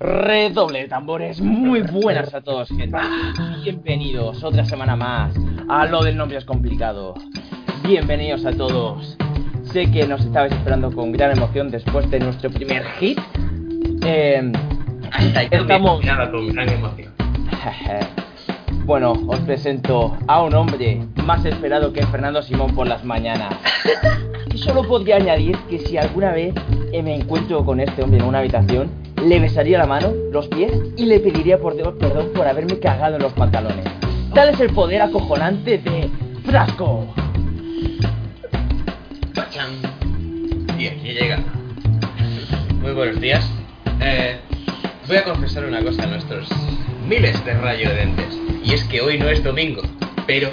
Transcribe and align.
Redoble 0.00 0.82
de 0.82 0.88
tambores, 0.88 1.40
muy 1.40 1.82
buenas 1.82 2.32
a 2.32 2.40
todos, 2.40 2.68
gente. 2.68 2.96
Bienvenidos 3.64 4.44
otra 4.44 4.64
semana 4.64 4.94
más 4.94 5.34
a 5.68 5.84
lo 5.86 6.02
del 6.02 6.16
nombre 6.16 6.38
es 6.38 6.44
complicado. 6.44 7.14
Bienvenidos 7.82 8.46
a 8.46 8.52
todos. 8.52 9.16
Sé 9.72 9.90
que 9.90 10.06
nos 10.06 10.24
estabais 10.24 10.52
esperando 10.52 10.90
con 10.90 11.12
gran 11.12 11.36
emoción 11.36 11.70
después 11.70 12.10
de 12.10 12.20
nuestro 12.20 12.48
primer 12.50 12.84
hit. 12.98 13.18
Eh, 14.04 14.50
estamos. 15.50 16.00
Con 16.00 16.48
gran 16.48 16.68
emoción. 16.68 17.12
Bueno, 18.84 19.12
os 19.26 19.38
presento 19.40 20.16
a 20.26 20.42
un 20.42 20.54
hombre 20.54 21.02
más 21.22 21.44
esperado 21.44 21.92
que 21.92 22.06
Fernando 22.06 22.40
Simón 22.40 22.74
por 22.74 22.86
las 22.86 23.04
mañanas. 23.04 23.54
Solo 24.64 24.82
podría 24.82 25.16
añadir 25.16 25.56
que 25.70 25.78
si 25.78 25.96
alguna 25.96 26.32
vez 26.32 26.52
eh, 26.92 27.02
me 27.02 27.14
encuentro 27.14 27.64
con 27.64 27.80
este 27.80 28.02
hombre 28.02 28.18
en 28.18 28.24
una 28.24 28.38
habitación, 28.38 28.90
le 29.24 29.38
besaría 29.38 29.78
la 29.78 29.86
mano, 29.86 30.12
los 30.32 30.48
pies 30.48 30.72
y 30.96 31.06
le 31.06 31.20
pediría 31.20 31.58
por 31.58 31.76
Dios 31.76 31.94
perdón 31.98 32.30
por 32.34 32.46
haberme 32.46 32.78
cagado 32.78 33.16
en 33.16 33.22
los 33.22 33.32
pantalones. 33.32 33.84
Tal 34.34 34.48
es 34.50 34.60
el 34.60 34.70
poder 34.70 35.02
acojonante 35.02 35.78
de 35.78 36.10
Frasco. 36.44 37.06
Y 40.78 40.86
aquí 40.86 41.12
llega. 41.12 41.38
Muy 42.80 42.92
buenos 42.92 43.20
días. 43.20 43.48
Eh, 44.00 44.38
voy 45.06 45.16
a 45.16 45.24
confesar 45.24 45.64
una 45.64 45.82
cosa 45.82 46.04
a 46.04 46.06
nuestros 46.06 46.48
miles 47.06 47.44
de 47.44 47.54
rayo 47.54 47.90
dentes. 47.90 48.38
Y 48.64 48.74
es 48.74 48.84
que 48.84 49.00
hoy 49.00 49.18
no 49.18 49.28
es 49.28 49.42
domingo, 49.42 49.82
pero 50.26 50.50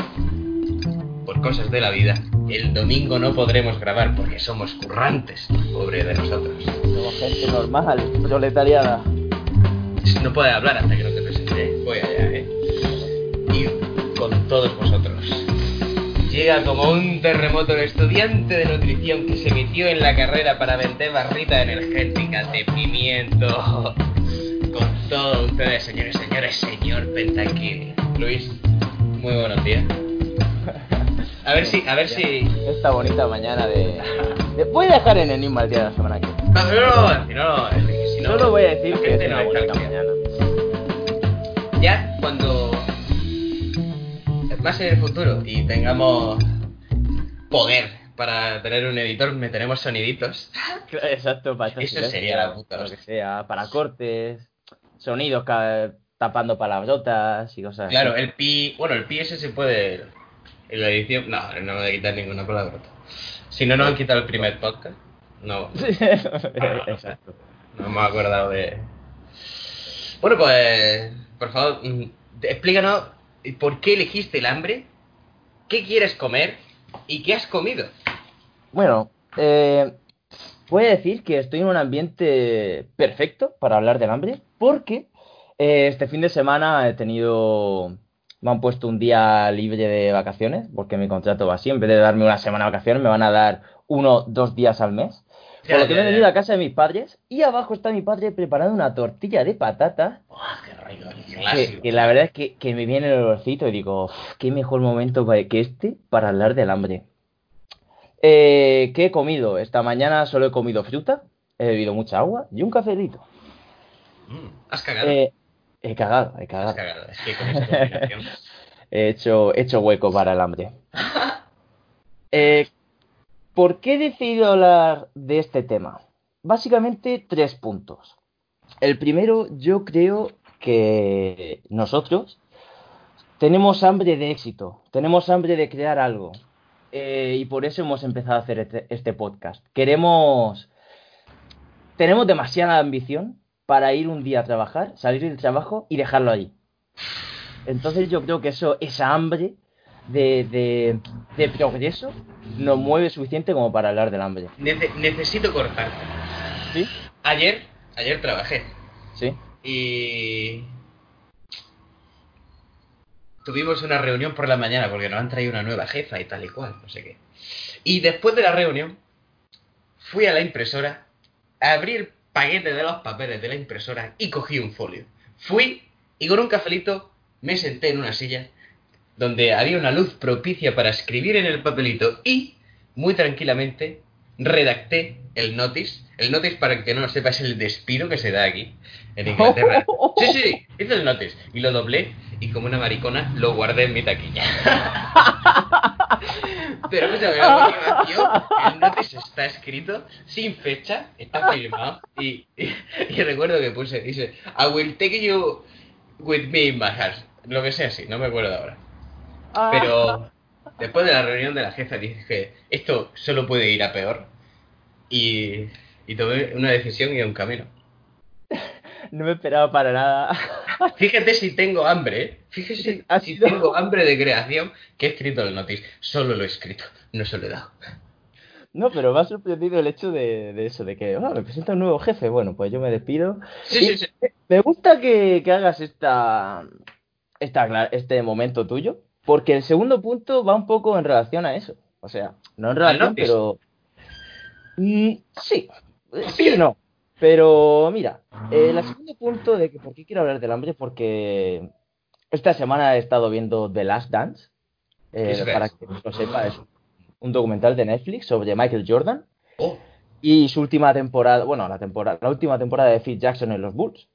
por 1.25 1.41
cosas 1.41 1.69
de 1.69 1.81
la 1.81 1.91
vida, 1.91 2.15
el 2.49 2.73
domingo 2.73 3.17
no 3.17 3.33
podremos 3.33 3.79
grabar 3.79 4.15
porque 4.15 4.39
somos 4.39 4.73
currantes. 4.73 5.47
Pobre 5.73 6.03
de 6.03 6.13
nosotros. 6.13 6.63
Somos 6.63 7.19
gente 7.19 7.47
normal, 7.47 8.03
proletariada. 8.21 9.02
No 10.21 10.31
puede 10.33 10.52
hablar 10.52 10.77
hasta 10.77 10.95
que 10.95 11.03
no 11.03 11.09
te 11.09 11.21
presente. 11.21 11.63
¿eh? 11.63 11.81
Voy 11.83 11.97
allá, 11.97 12.31
¿eh? 12.31 12.49
Y 13.53 14.17
con 14.17 14.47
todos 14.47 14.75
vosotros. 14.77 15.25
Llega 16.31 16.63
como 16.63 16.91
un 16.91 17.21
terremoto 17.21 17.73
el 17.73 17.85
estudiante 17.85 18.57
de 18.57 18.65
nutrición 18.65 19.25
que 19.25 19.37
se 19.37 19.53
metió 19.53 19.87
en 19.87 20.02
la 20.02 20.15
carrera 20.15 20.59
para 20.59 20.75
vender 20.75 21.11
barrita 21.11 21.61
energética 21.61 22.45
de 22.52 22.65
pimiento. 22.65 23.95
Con 24.73 25.09
todos 25.09 25.49
ustedes, 25.49 25.83
señores, 25.83 26.15
señores, 26.17 26.55
señor 26.57 27.13
Pentaquini. 27.13 27.93
Luis, 28.19 28.52
muy 29.21 29.33
buenos 29.33 29.63
días. 29.63 29.85
A 31.45 31.53
ver 31.53 31.65
si, 31.65 31.88
a 31.88 31.95
ver 31.95 32.07
si. 32.09 32.47
Esta 32.67 32.91
bonita 32.91 33.27
mañana 33.27 33.67
de... 33.67 34.01
de- 34.57 34.63
Voy 34.71 34.88
a 34.88 34.93
dejar 34.95 35.17
en 35.17 35.29
enigma 35.31 35.63
el 35.63 35.69
día 35.69 35.79
de 35.79 35.85
la 35.85 35.91
semana 35.95 36.19
que 36.19 36.27
viene. 36.27 36.43
No, 36.52 36.63
no, 36.63 37.25
no, 37.25 37.33
no, 37.33 37.71
Enrique, 37.71 38.07
si 38.15 38.21
no. 38.21 38.29
Solo 38.31 38.52
voy 38.52 38.63
a 38.63 38.69
decir 38.69 38.95
la 38.95 39.02
que 39.02 39.07
gente 39.09 39.25
es 39.25 39.29
no 39.31 39.35
una 39.35 39.43
está 39.43 39.59
bonita 39.59 39.73
mañana. 39.75 40.11
Ya 41.81 42.17
cuando 42.19 42.71
más 44.63 44.79
en 44.81 44.87
el 44.87 44.97
futuro 44.97 45.41
y 45.45 45.67
tengamos 45.67 46.43
poder 47.52 47.91
para 48.15 48.61
tener 48.64 48.86
un 48.87 48.97
editor, 48.97 49.31
meteremos 49.33 49.80
soniditos. 49.81 50.52
Exacto, 50.91 51.55
para 51.58 51.80
Eso 51.80 52.02
sería 52.05 52.37
la 52.37 52.53
puta 52.55 52.77
Lo 52.77 52.86
que 52.86 52.93
hostia. 52.95 53.03
sea, 53.03 53.45
para 53.47 53.70
cortes, 53.70 54.49
sonidos 54.97 55.43
ca- 55.43 55.91
tapando 56.17 56.58
palabrotas 56.58 57.55
y 57.58 57.61
cosas 57.61 57.89
Claro, 57.91 58.14
así. 58.14 58.21
el 58.21 58.33
pi, 58.33 58.73
bueno, 58.80 58.95
el 58.95 59.05
pi 59.05 59.20
ese 59.20 59.37
se 59.37 59.49
puede 59.49 60.05
en 60.70 60.81
la 60.81 60.89
edición, 60.89 61.30
no, 61.30 61.39
no 61.61 61.73
me 61.73 61.80
voy 61.80 61.89
a 61.89 61.92
quitar 61.92 62.14
ninguna 62.15 62.45
palabra. 62.45 62.80
Si 63.49 63.65
no 63.65 63.77
nos 63.77 63.87
han 63.87 63.95
quitado 63.95 64.20
el 64.20 64.26
primer 64.26 64.59
podcast, 64.59 64.98
no, 65.42 65.70
Exacto. 66.87 67.33
no 67.77 67.86
hemos 67.86 68.03
acordado 68.03 68.49
de. 68.49 68.77
Bueno, 70.21 70.37
pues, 70.37 71.11
por 71.37 71.52
favor, 71.52 71.80
mm, 71.83 72.11
explícanos 72.42 73.03
por 73.59 73.80
qué 73.80 73.93
elegiste 73.93 74.39
el 74.39 74.45
hambre, 74.45 74.86
qué 75.70 75.83
quieres 75.83 76.15
comer 76.15 76.55
y 77.08 77.23
qué 77.23 77.36
has 77.36 77.47
comido. 77.47 77.86
Bueno, 78.71 79.11
eh, 79.37 79.93
voy 80.70 80.86
a 80.86 80.89
decir 80.89 81.23
que 81.23 81.39
estoy 81.39 81.61
en 81.61 81.67
un 81.67 81.77
ambiente 81.77 82.87
perfecto 82.95 83.55
para 83.59 83.77
hablar 83.77 83.99
del 83.99 84.09
hambre, 84.09 84.42
porque 84.58 85.08
eh, 85.58 85.87
este 85.87 86.08
fin 86.08 86.21
de 86.21 86.30
semana 86.30 86.87
he 86.89 86.93
tenido, 86.93 87.97
me 88.41 88.51
han 88.51 88.61
puesto 88.61 88.87
un 88.87 88.99
día 88.99 89.51
libre 89.51 89.87
de 89.87 90.11
vacaciones, 90.11 90.67
porque 90.75 90.97
mi 90.97 91.07
contrato 91.07 91.47
va 91.47 91.55
así, 91.55 91.69
en 91.69 91.79
vez 91.79 91.89
de 91.89 91.97
darme 91.97 92.25
una 92.25 92.37
semana 92.37 92.65
de 92.65 92.71
vacaciones, 92.71 93.01
me 93.01 93.09
van 93.09 93.23
a 93.23 93.31
dar 93.31 93.63
uno, 93.87 94.21
dos 94.27 94.55
días 94.55 94.81
al 94.81 94.91
mes. 94.91 95.23
Por 95.67 95.79
lo 95.79 95.87
que 95.87 95.95
ya, 95.95 96.01
me 96.01 96.07
he 96.07 96.11
venido 96.11 96.27
a 96.27 96.33
casa 96.33 96.53
de 96.53 96.59
mis 96.59 96.73
padres 96.73 97.17
y 97.27 97.41
abajo 97.41 97.73
está 97.73 97.91
mi 97.91 98.03
padre 98.03 98.31
preparando 98.31 98.75
una 98.75 98.93
tortilla 98.93 99.43
de 99.43 99.55
patata 99.55 100.21
¡Buah, 100.27 100.39
qué 100.63 100.73
rico, 100.85 101.09
qué 101.25 101.81
que, 101.81 101.91
la 101.91 102.05
verdad 102.05 102.25
es 102.25 102.31
que, 102.31 102.53
que 102.55 102.75
me 102.75 102.85
viene 102.85 103.07
el 103.07 103.23
olorcito 103.23 103.67
y 103.67 103.71
digo, 103.71 104.05
"Uf, 104.05 104.35
qué 104.37 104.52
mejor 104.52 104.81
momento 104.81 105.25
que 105.25 105.59
este 105.59 105.97
para 106.09 106.29
hablar 106.29 106.53
del 106.53 106.69
hambre. 106.69 107.05
Eh, 108.21 108.91
¿Qué 108.95 109.05
he 109.05 109.11
comido? 109.11 109.57
Esta 109.57 109.81
mañana 109.81 110.25
solo 110.25 110.47
he 110.47 110.52
comido 110.52 110.83
fruta, 110.83 111.23
he 111.57 111.65
bebido 111.67 111.93
mucha 111.93 112.19
agua 112.19 112.47
y 112.52 112.61
un 112.61 112.69
cafelito. 112.69 113.23
Mm, 114.27 114.47
¿Has 114.69 114.83
cagado? 114.83 115.09
Eh, 115.09 115.33
he 115.85 115.95
cagado, 115.95 116.33
he 116.39 116.47
cagado. 116.47 116.75
cagado, 116.75 117.07
es 117.09 117.19
que 117.21 117.35
con 117.35 117.49
esa 117.49 117.67
combinación. 117.67 118.21
He 118.91 119.09
hecho, 119.09 119.53
he 119.55 119.61
hecho 119.61 119.79
hueco 119.81 120.11
para 120.11 120.33
el 120.33 120.41
hambre. 120.41 120.71
Eh, 122.37 122.67
¿Por 123.53 123.79
qué 123.79 123.93
he 123.93 123.97
decidido 123.97 124.51
hablar 124.51 125.07
de 125.15 125.39
este 125.39 125.63
tema? 125.63 126.01
Básicamente 126.43 127.25
tres 127.29 127.55
puntos. 127.55 128.18
El 128.81 129.00
primero, 129.00 129.47
yo 129.57 129.85
creo 129.85 130.31
que 130.59 131.62
nosotros 131.69 132.38
tenemos 133.38 133.83
hambre 133.83 134.17
de 134.17 134.31
éxito, 134.31 134.81
tenemos 134.91 135.29
hambre 135.29 135.56
de 135.56 135.69
crear 135.69 135.97
algo. 135.97 136.33
Eh, 136.91 137.38
y 137.39 137.45
por 137.45 137.63
eso 137.63 137.83
hemos 137.83 138.03
empezado 138.03 138.35
a 138.35 138.39
hacer 138.39 138.59
este, 138.59 138.85
este 138.89 139.13
podcast. 139.13 139.65
Queremos... 139.73 140.67
Tenemos 141.95 142.27
demasiada 142.27 142.79
ambición 142.79 143.39
para 143.65 143.94
ir 143.94 144.07
un 144.07 144.24
día 144.24 144.42
a 144.42 144.44
trabajar, 144.44 144.94
salir 144.95 145.21
del 145.21 145.38
trabajo 145.38 145.88
y 145.89 145.98
dejarlo 145.98 146.31
allí. 146.31 146.51
Entonces 147.65 148.09
yo 148.09 148.24
creo 148.24 148.42
que 148.42 148.50
eso, 148.50 148.77
esa 148.80 149.13
hambre 149.13 149.53
de, 150.07 150.44
de, 150.51 151.00
de 151.36 151.50
progreso 151.50 152.12
nos 152.57 152.77
mueve 152.77 153.09
suficiente 153.09 153.53
como 153.53 153.71
para 153.71 153.89
hablar 153.89 154.12
del 154.12 154.21
hambre. 154.21 154.48
Nece- 154.59 154.94
necesito 154.95 155.51
cortar. 155.51 155.89
¿Sí? 156.74 156.88
Ayer, 157.24 157.63
ayer 157.95 158.21
trabajé 158.21 158.63
Sí. 159.15 159.33
y 159.63 160.63
tuvimos 163.45 163.81
una 163.81 163.97
reunión 164.00 164.36
por 164.36 164.47
la 164.47 164.57
mañana 164.57 164.89
porque 164.92 165.09
nos 165.09 165.19
han 165.19 165.30
traído 165.30 165.51
una 165.51 165.63
nueva 165.63 165.88
jefa 165.88 166.19
y 166.19 166.25
tal 166.25 166.44
y 166.44 166.50
cual, 166.50 166.75
no 166.83 166.89
sé 166.89 167.03
qué. 167.03 167.18
Y 167.83 168.00
después 168.01 168.36
de 168.36 168.44
la 168.44 168.51
reunión 168.51 168.97
fui 169.97 170.27
a 170.27 170.33
la 170.33 170.42
impresora, 170.42 171.07
abrí 171.59 171.95
el 171.95 172.09
paquete 172.35 172.73
de 172.73 172.83
los 172.83 172.97
papeles 172.97 173.41
de 173.41 173.47
la 173.47 173.56
impresora 173.56 174.13
y 174.18 174.29
cogí 174.29 174.59
un 174.59 174.73
folio. 174.73 175.06
Fui 175.37 175.83
y 176.19 176.27
con 176.27 176.37
un 176.39 176.49
cafelito 176.49 177.09
me 177.39 177.55
senté 177.55 177.91
en 177.91 177.99
una 177.99 178.11
silla 178.11 178.49
donde 179.15 179.53
había 179.53 179.77
una 179.77 179.91
luz 179.91 180.15
propicia 180.15 180.75
para 180.75 180.89
escribir 180.89 181.37
en 181.37 181.45
el 181.45 181.63
papelito 181.63 182.19
y, 182.25 182.55
muy 182.93 183.13
tranquilamente, 183.13 184.01
redacté 184.37 185.21
el 185.35 185.55
notice. 185.55 186.01
El 186.17 186.33
notice, 186.33 186.57
para 186.57 186.83
que 186.83 186.93
no 186.93 186.99
lo 186.99 187.07
sepa, 187.07 187.29
es 187.29 187.39
el 187.39 187.57
despido 187.57 188.09
que 188.09 188.17
se 188.17 188.31
da 188.31 188.43
aquí, 188.43 188.73
en 189.15 189.29
Inglaterra. 189.29 189.85
Sí, 190.17 190.25
sí, 190.33 190.41
sí, 190.43 190.67
hice 190.77 190.93
el 190.93 191.05
notice 191.05 191.38
y 191.53 191.61
lo 191.61 191.71
doblé 191.71 192.15
y 192.41 192.51
como 192.51 192.67
una 192.67 192.79
maricona 192.79 193.33
lo 193.38 193.55
guardé 193.55 193.83
en 193.85 193.93
mi 193.93 194.03
taquilla. 194.03 194.43
Pero 196.89 197.07
escúchame, 197.07 197.41
a 197.41 197.65
continuación, 197.65 198.31
el 198.73 198.79
notice 198.79 199.17
está 199.17 199.45
escrito 199.45 200.05
sin 200.25 200.55
fecha, 200.55 201.07
está 201.17 201.51
firmado 201.51 202.01
y, 202.17 202.45
y, 202.55 202.75
y 203.09 203.23
recuerdo 203.23 203.59
que 203.59 203.71
puse, 203.71 204.01
dice, 204.01 204.35
I 204.57 204.67
will 204.67 204.95
take 204.97 205.21
you 205.21 205.63
with 206.19 206.47
me 206.47 206.67
in 206.67 206.77
my 206.77 206.89
heart. 206.89 207.17
Lo 207.47 207.61
que 207.61 207.71
sea 207.71 207.87
así, 207.87 208.05
no 208.07 208.17
me 208.17 208.25
acuerdo 208.25 208.55
ahora. 208.55 208.77
Pero 209.71 210.31
después 210.79 211.05
de 211.05 211.13
la 211.13 211.21
reunión 211.21 211.53
de 211.53 211.61
la 211.61 211.71
jefa 211.71 211.97
dije, 211.97 212.53
esto 212.69 213.11
solo 213.13 213.45
puede 213.45 213.69
ir 213.71 213.83
a 213.83 213.93
peor. 213.93 214.25
Y, 215.09 215.67
y 216.07 216.15
tomé 216.15 216.53
una 216.55 216.71
decisión 216.71 217.15
y 217.15 217.21
un 217.21 217.33
camino. 217.33 217.65
no 219.11 219.25
me 219.25 219.31
esperaba 219.33 219.71
para 219.71 219.91
nada. 219.91 220.37
Fíjate 220.98 221.33
si 221.33 221.56
tengo 221.56 221.86
hambre, 221.86 222.24
¿eh? 222.24 222.39
Fíjese 222.50 223.06
si 223.22 223.36
sido- 223.36 223.48
tengo 223.48 223.75
hambre 223.75 224.06
de 224.06 224.18
creación 224.18 224.72
que 224.98 225.07
he 225.07 225.10
escrito 225.10 225.42
el 225.44 225.54
notice. 225.56 225.83
Solo 226.00 226.36
lo 226.36 226.44
he 226.44 226.48
escrito, 226.48 226.83
no 227.13 227.25
se 227.25 227.38
lo 227.38 227.48
he 227.48 227.50
dado. 227.50 227.72
No, 228.74 228.92
pero 228.92 229.13
me 229.13 229.22
ha 229.22 229.24
sorprendido 229.24 229.80
el 229.80 229.88
hecho 229.88 230.12
de, 230.12 230.51
de 230.54 230.66
eso, 230.66 230.83
de 230.83 230.98
que, 230.98 231.16
ah, 231.16 231.31
me 231.33 231.44
presenta 231.44 231.74
un 231.74 231.80
nuevo 231.80 231.98
jefe. 232.00 232.27
Bueno, 232.27 232.56
pues 232.57 232.72
yo 232.74 232.80
me 232.81 232.92
despido. 232.92 233.39
Sí, 233.63 233.80
Y 233.86 233.98
sí, 233.98 234.06
sí. 234.22 234.27
Me 234.50 234.60
gusta 234.60 235.00
que, 235.00 235.42
que 235.45 235.51
hagas 235.54 235.80
esta, 235.80 236.63
esta, 237.39 237.86
este 237.86 238.22
momento 238.22 238.68
tuyo, 238.68 239.00
porque 239.25 239.56
el 239.56 239.63
segundo 239.63 240.01
punto 240.01 240.44
va 240.44 240.56
un 240.56 240.68
poco 240.68 240.98
en 241.00 241.06
relación 241.06 241.45
a 241.45 241.56
eso. 241.56 241.75
O 242.01 242.10
sea, 242.10 242.33
no 242.57 242.72
en 242.72 242.75
relación, 242.75 243.16
pero... 243.16 243.60
Mm, 244.77 245.13
sí, 245.42 245.69
sí 246.36 246.50
y 246.50 246.57
no. 246.57 246.75
Pero 247.19 247.89
mira, 247.94 248.21
eh, 248.51 248.71
el 248.71 248.83
segundo 248.83 249.15
punto 249.15 249.57
de 249.57 249.71
que 249.71 249.79
por 249.79 249.94
qué 249.94 250.06
quiero 250.06 250.21
hablar 250.21 250.39
del 250.39 250.51
hambre, 250.51 250.73
porque 250.73 251.69
esta 252.31 252.53
semana 252.53 252.95
he 252.95 253.00
estado 253.00 253.29
viendo 253.29 253.71
The 253.71 253.83
Last 253.83 254.09
Dance. 254.09 254.50
eh, 255.13 255.45
para 255.51 255.69
que 255.69 255.85
lo 256.03 256.12
sepa, 256.12 256.47
es 256.47 256.59
un 257.19 257.31
documental 257.31 257.75
de 257.75 257.85
Netflix 257.85 258.27
sobre 258.27 258.56
Michael 258.56 258.85
Jordan 258.88 259.25
Oh, 259.57 259.77
y 260.21 260.50
su 260.50 260.59
última 260.59 260.94
temporada, 260.94 261.45
bueno, 261.45 261.67
la 261.69 261.79
temporada, 261.79 262.17
la 262.21 262.29
última 262.29 262.57
temporada 262.57 262.89
de 262.89 263.00
Phil 263.00 263.19
Jackson 263.19 263.51
en 263.51 263.62
los 263.62 263.73
Bulls. 263.73 264.09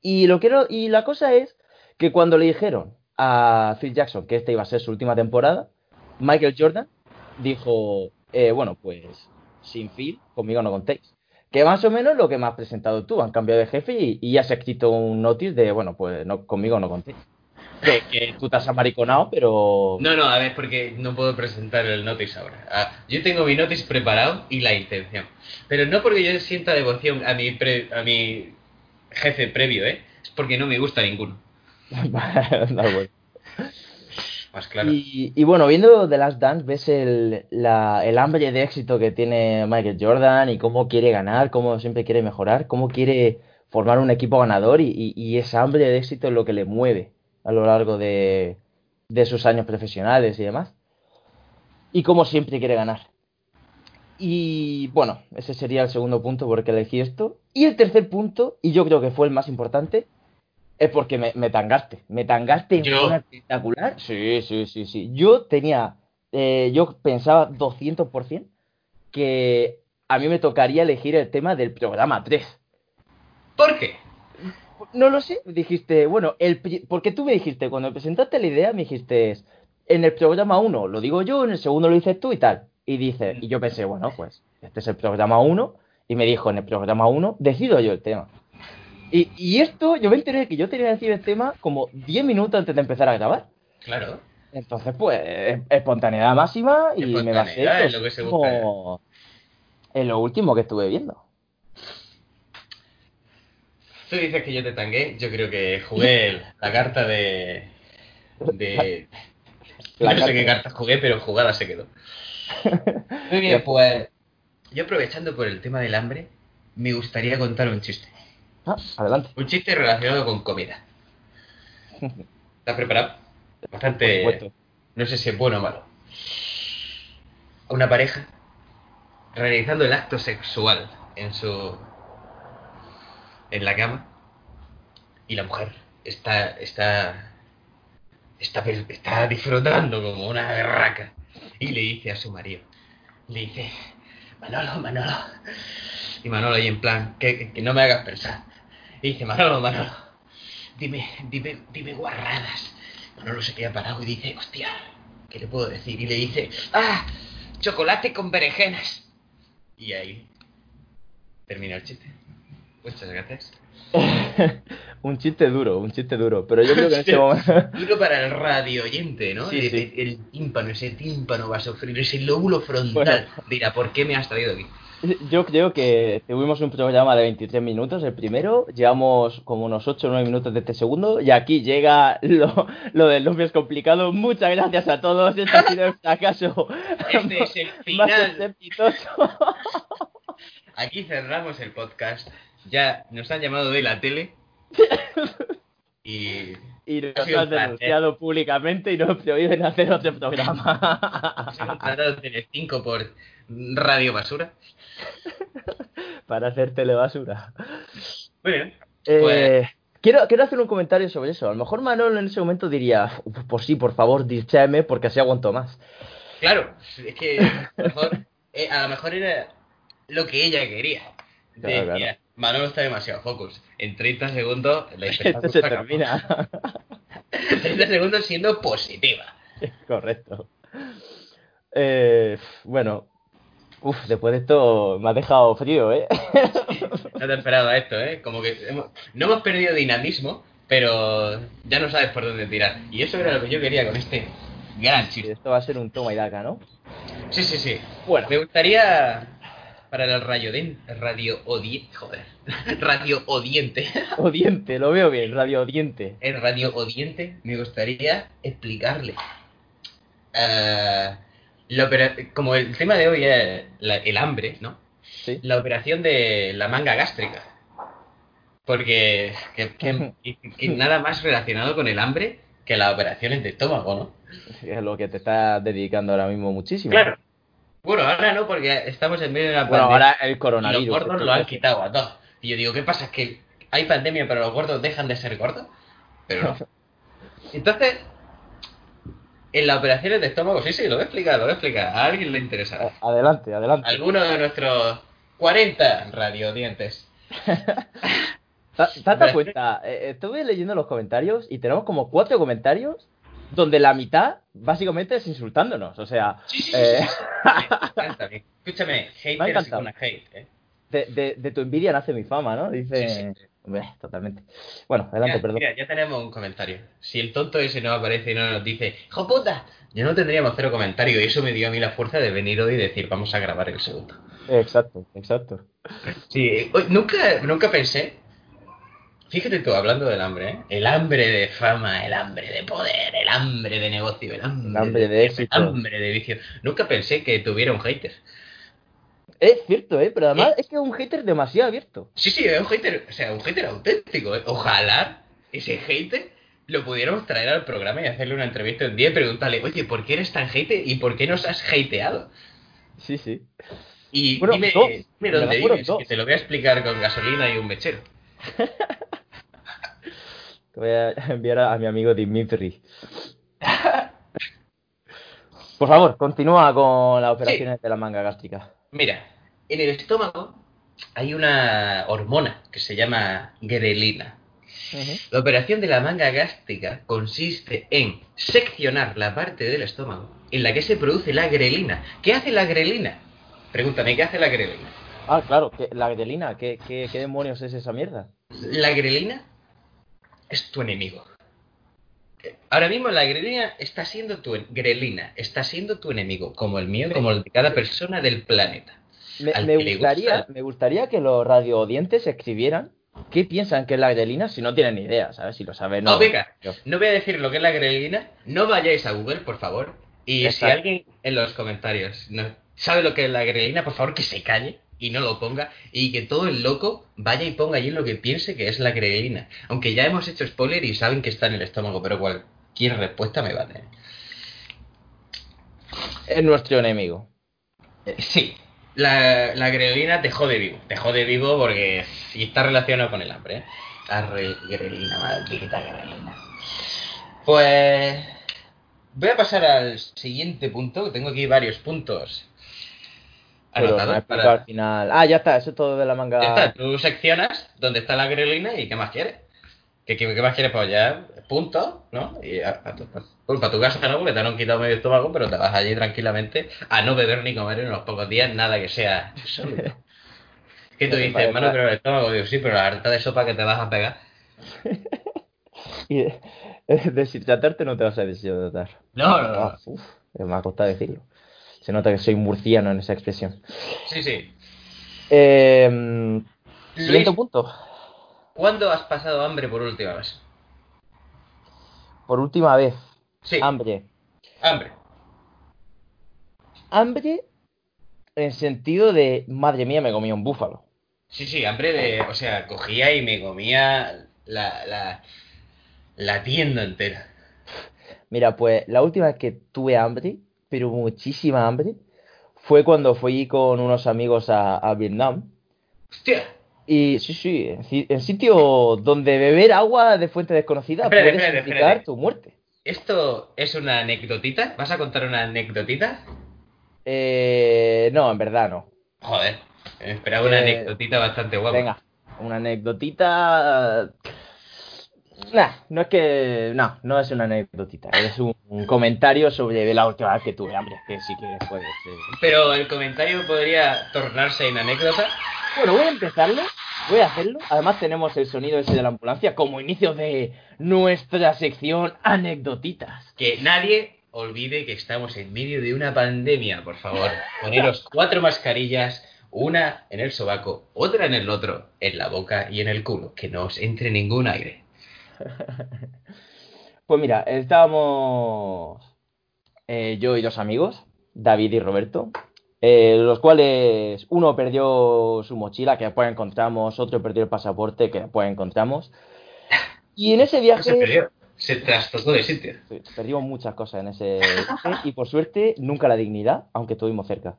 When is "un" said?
14.90-15.20, 43.98-44.10, 117.68-117.80, 119.36-119.46, 165.02-165.18, 165.78-165.90, 176.60-176.70, 210.60-210.66, 245.78-245.90, 316.22-316.30, 337.72-337.78, 340.82-340.92, 342.60-342.66, 343.32-343.40, 348.84-348.94, 357.58-357.66, 490.32-490.44, 528.38-528.54, 528.68-528.86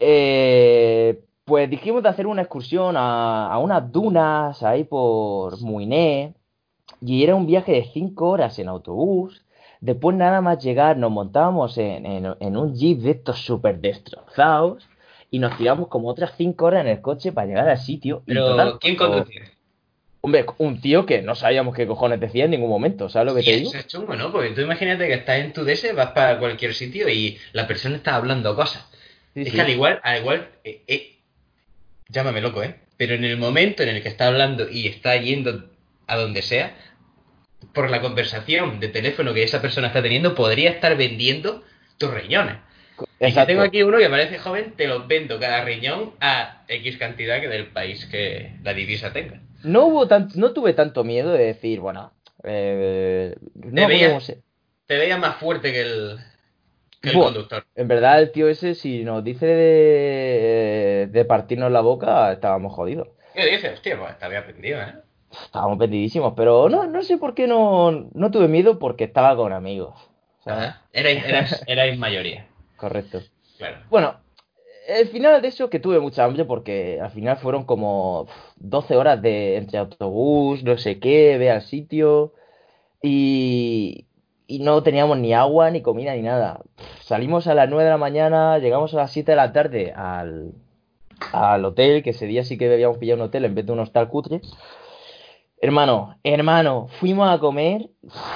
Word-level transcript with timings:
Eh, 0.00 1.20
pues 1.44 1.70
dijimos 1.70 2.02
de 2.02 2.08
hacer 2.08 2.26
una 2.26 2.42
excursión 2.42 2.96
a, 2.96 3.46
a 3.46 3.58
unas 3.58 3.92
dunas 3.92 4.60
ahí 4.64 4.82
por 4.82 5.60
Muiné 5.60 6.34
y 7.00 7.22
era 7.24 7.34
un 7.34 7.46
viaje 7.46 7.72
de 7.72 7.84
5 7.92 8.28
horas 8.28 8.58
en 8.58 8.68
autobús. 8.68 9.42
Después 9.80 10.16
nada 10.16 10.40
más 10.40 10.62
llegar 10.62 10.96
nos 10.96 11.10
montábamos 11.10 11.78
en, 11.78 12.04
en- 12.06 12.34
en 12.40 12.56
un 12.56 12.74
jeep 12.74 12.98
de 13.00 13.10
estos 13.12 13.38
súper 13.44 13.80
destrozados 13.80 14.84
y 15.30 15.38
nos 15.38 15.56
tiramos 15.56 15.88
como 15.88 16.08
otras 16.08 16.32
5 16.36 16.66
horas 16.66 16.82
en 16.82 16.88
el 16.88 17.00
coche 17.00 17.32
para 17.32 17.46
llegar 17.46 17.68
al 17.68 17.78
sitio. 17.78 18.22
Y 18.26 18.32
Pero, 18.32 18.44
total, 18.46 18.78
¿quién 18.80 18.96
conducía? 18.96 19.42
Hombre, 20.20 20.44
un 20.58 20.80
tío 20.80 21.06
que 21.06 21.22
no 21.22 21.34
sabíamos 21.36 21.74
qué 21.76 21.86
cojones 21.86 22.18
decía 22.18 22.44
en 22.46 22.50
ningún 22.50 22.68
momento, 22.70 23.08
¿sabes 23.08 23.32
lo 23.32 23.34
que 23.36 23.42
Y 23.42 23.44
te 23.52 23.56
digo? 23.58 23.70
eso 23.70 23.78
es 23.78 23.86
chungo, 23.86 24.16
¿no? 24.16 24.32
Porque 24.32 24.50
tú 24.50 24.60
imagínate 24.62 25.06
que 25.06 25.14
estás 25.14 25.38
en 25.38 25.52
tu 25.52 25.64
DS, 25.64 25.92
vas 25.92 26.10
para 26.10 26.38
cualquier 26.40 26.74
sitio 26.74 27.08
y 27.08 27.38
la 27.52 27.66
persona 27.68 27.96
está 27.96 28.16
hablando 28.16 28.56
cosas. 28.56 28.84
Sí, 29.34 29.42
es 29.42 29.50
sí. 29.50 29.56
que 29.56 29.60
al 29.62 29.70
igual, 29.70 30.00
al 30.02 30.20
igual, 30.20 30.48
eh, 30.64 30.82
eh, 30.88 31.18
llámame 32.08 32.40
loco, 32.40 32.62
¿eh? 32.62 32.74
Pero 32.96 33.14
en 33.14 33.24
el 33.24 33.36
momento 33.36 33.82
en 33.84 33.90
el 33.90 34.02
que 34.02 34.08
está 34.08 34.26
hablando 34.26 34.68
y 34.68 34.88
está 34.88 35.16
yendo 35.16 35.70
a 36.08 36.16
donde 36.16 36.42
sea, 36.42 36.74
por 37.72 37.90
la 37.90 38.00
conversación 38.00 38.80
de 38.80 38.88
teléfono 38.88 39.34
que 39.34 39.44
esa 39.44 39.62
persona 39.62 39.88
está 39.88 40.02
teniendo, 40.02 40.34
podría 40.34 40.70
estar 40.70 40.96
vendiendo 40.96 41.62
tus 41.98 42.12
riñones. 42.12 42.56
Y 43.20 43.26
Exacto. 43.26 43.48
tengo 43.48 43.62
aquí 43.62 43.82
uno 43.82 43.98
que 43.98 44.08
parece 44.08 44.38
joven, 44.38 44.72
te 44.76 44.88
los 44.88 45.06
vendo 45.06 45.38
cada 45.38 45.64
riñón 45.64 46.14
a 46.20 46.64
X 46.66 46.96
cantidad 46.96 47.40
que 47.40 47.48
del 47.48 47.68
país 47.68 48.06
que 48.06 48.54
la 48.64 48.74
divisa 48.74 49.12
tenga. 49.12 49.40
No 49.62 49.86
hubo 49.86 50.08
no 50.34 50.52
tuve 50.52 50.72
tanto 50.72 51.04
miedo 51.04 51.32
de 51.32 51.44
decir, 51.44 51.80
bueno, 51.80 52.12
eh, 52.44 53.36
no 53.54 53.86
Te 53.86 54.42
Te 54.86 54.96
veía 54.96 55.18
más 55.18 55.36
fuerte 55.36 55.72
que 55.72 55.82
el, 55.82 56.18
que 57.00 57.10
el 57.10 57.16
conductor. 57.16 57.64
En 57.74 57.88
verdad, 57.88 58.20
el 58.20 58.32
tío 58.32 58.48
ese, 58.48 58.74
si 58.74 59.04
nos 59.04 59.22
dice 59.22 59.46
de, 59.46 61.08
de 61.10 61.24
partirnos 61.24 61.70
la 61.70 61.80
boca, 61.80 62.32
estábamos 62.32 62.72
jodidos. 62.72 63.08
¿Qué 63.34 63.46
dices? 63.46 63.74
Hostia, 63.74 63.98
pues 63.98 64.34
aprendido, 64.34 64.80
¿eh? 64.80 64.94
Estábamos 65.30 65.78
perdidísimos, 65.78 66.34
pero 66.36 66.68
no, 66.68 66.86
no 66.86 67.02
sé 67.02 67.18
por 67.18 67.34
qué 67.34 67.46
no, 67.46 68.08
no 68.12 68.30
tuve 68.30 68.48
miedo 68.48 68.78
porque 68.78 69.04
estaba 69.04 69.36
con 69.36 69.52
amigos. 69.52 69.94
Ajá. 70.46 70.82
Erais, 70.92 71.24
erais, 71.24 71.64
erais 71.66 71.98
mayoría, 71.98 72.46
Correcto. 72.76 73.20
claro. 73.58 73.76
Bueno, 73.90 74.14
el 74.88 75.08
final 75.08 75.42
de 75.42 75.48
eso 75.48 75.68
que 75.68 75.80
tuve 75.80 76.00
mucha 76.00 76.24
hambre 76.24 76.44
porque 76.46 76.98
al 77.00 77.10
final 77.10 77.36
fueron 77.36 77.64
como 77.64 78.22
uf, 78.22 78.30
12 78.56 78.96
horas 78.96 79.20
de 79.20 79.56
entre 79.56 79.78
autobús, 79.78 80.64
no 80.64 80.78
sé 80.78 80.98
qué, 80.98 81.36
ve 81.36 81.50
al 81.50 81.60
sitio 81.62 82.32
y, 83.02 84.06
y 84.46 84.60
no 84.60 84.82
teníamos 84.82 85.18
ni 85.18 85.34
agua, 85.34 85.70
ni 85.70 85.82
comida, 85.82 86.14
ni 86.14 86.22
nada. 86.22 86.62
Salimos 87.02 87.46
a 87.46 87.54
las 87.54 87.68
9 87.68 87.84
de 87.84 87.90
la 87.90 87.98
mañana, 87.98 88.58
llegamos 88.58 88.94
a 88.94 88.98
las 88.98 89.12
7 89.12 89.32
de 89.32 89.36
la 89.36 89.52
tarde 89.52 89.92
al, 89.92 90.52
al 91.32 91.64
hotel, 91.64 92.02
que 92.02 92.10
ese 92.10 92.26
día 92.26 92.44
sí 92.44 92.56
que 92.58 92.68
debíamos 92.68 92.98
pillar 92.98 93.18
un 93.18 93.24
hotel 93.24 93.44
en 93.44 93.54
vez 93.54 93.66
de 93.66 93.72
un 93.72 93.80
hostal 93.80 94.08
cutre. 94.08 94.40
Hermano, 95.60 96.18
hermano, 96.22 96.86
fuimos 97.00 97.28
a 97.28 97.38
comer, 97.38 97.90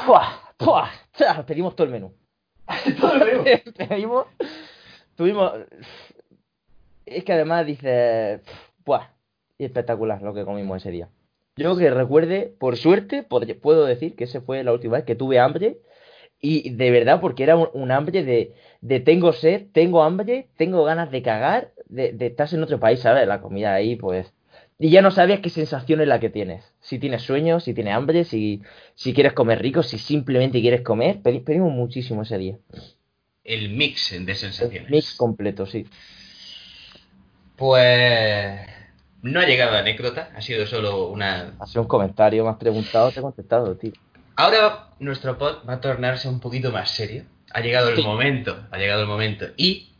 ¡fua! 0.04 0.40
¡fua! 0.58 0.90
¡Cha! 1.12 1.46
pedimos 1.46 1.76
todo 1.76 1.86
el 1.86 1.92
menú. 1.92 2.12
pedimos, 3.76 4.26
tuvimos, 5.14 5.52
es 7.06 7.24
que 7.24 7.32
además 7.32 7.66
dice, 7.66 8.40
¡buah! 8.84 9.08
Espectacular 9.58 10.20
lo 10.22 10.34
que 10.34 10.44
comimos 10.44 10.78
ese 10.78 10.90
día. 10.90 11.08
Yo 11.56 11.76
que 11.76 11.90
recuerde, 11.90 12.52
por 12.58 12.76
suerte, 12.76 13.22
puedo 13.22 13.84
decir 13.84 14.16
que 14.16 14.24
esa 14.24 14.40
fue 14.40 14.64
la 14.64 14.72
última 14.72 14.96
vez 14.96 15.04
que 15.04 15.14
tuve 15.14 15.38
hambre. 15.38 15.78
Y 16.40 16.70
de 16.70 16.90
verdad, 16.90 17.20
porque 17.20 17.44
era 17.44 17.56
un, 17.56 17.68
un 17.72 17.92
hambre 17.92 18.24
de, 18.24 18.54
de 18.80 18.98
tengo 18.98 19.32
sed, 19.32 19.66
tengo 19.72 20.02
hambre, 20.02 20.48
tengo 20.56 20.82
ganas 20.82 21.12
de 21.12 21.22
cagar, 21.22 21.72
de, 21.86 22.12
de 22.12 22.26
estás 22.26 22.52
en 22.52 22.64
otro 22.64 22.80
país, 22.80 23.00
¿sabes? 23.00 23.28
La 23.28 23.40
comida 23.40 23.74
ahí, 23.74 23.94
pues. 23.94 24.32
Y 24.84 24.90
ya 24.90 25.00
no 25.00 25.12
sabías 25.12 25.38
qué 25.38 25.48
sensación 25.48 26.00
es 26.00 26.08
la 26.08 26.18
que 26.18 26.28
tienes. 26.28 26.64
Si 26.80 26.98
tienes 26.98 27.22
sueño, 27.22 27.60
si 27.60 27.72
tienes 27.72 27.94
hambre, 27.94 28.24
si, 28.24 28.62
si 28.96 29.14
quieres 29.14 29.32
comer 29.32 29.62
rico, 29.62 29.84
si 29.84 29.96
simplemente 29.96 30.60
quieres 30.60 30.80
comer. 30.80 31.22
Pedi- 31.22 31.44
pedimos 31.44 31.72
muchísimo 31.72 32.22
ese 32.22 32.36
día. 32.36 32.56
El 33.44 33.70
mix 33.70 34.10
de 34.26 34.34
sensaciones. 34.34 34.90
Mix 34.90 35.14
completo, 35.14 35.66
sí. 35.66 35.86
Pues 37.56 38.58
no 39.22 39.38
ha 39.40 39.46
llegado 39.46 39.76
anécdota, 39.76 40.30
ha 40.34 40.40
sido 40.40 40.66
solo 40.66 41.08
una... 41.10 41.54
Ha 41.60 41.66
sido 41.66 41.82
un 41.82 41.88
comentario, 41.88 42.42
me 42.44 42.50
has 42.50 42.56
preguntado, 42.56 43.12
te 43.12 43.20
he 43.20 43.22
contestado, 43.22 43.76
tío. 43.76 43.92
Ahora 44.34 44.88
nuestro 44.98 45.38
pod 45.38 45.58
va 45.68 45.74
a 45.74 45.80
tornarse 45.80 46.28
un 46.28 46.40
poquito 46.40 46.72
más 46.72 46.90
serio. 46.90 47.24
Ha 47.52 47.60
llegado 47.60 47.90
el 47.90 47.96
Sí. 47.96 48.02
momento, 48.02 48.66
ha 48.72 48.78
llegado 48.78 49.02
el 49.02 49.06
momento. 49.08 49.46
Y 49.56 49.92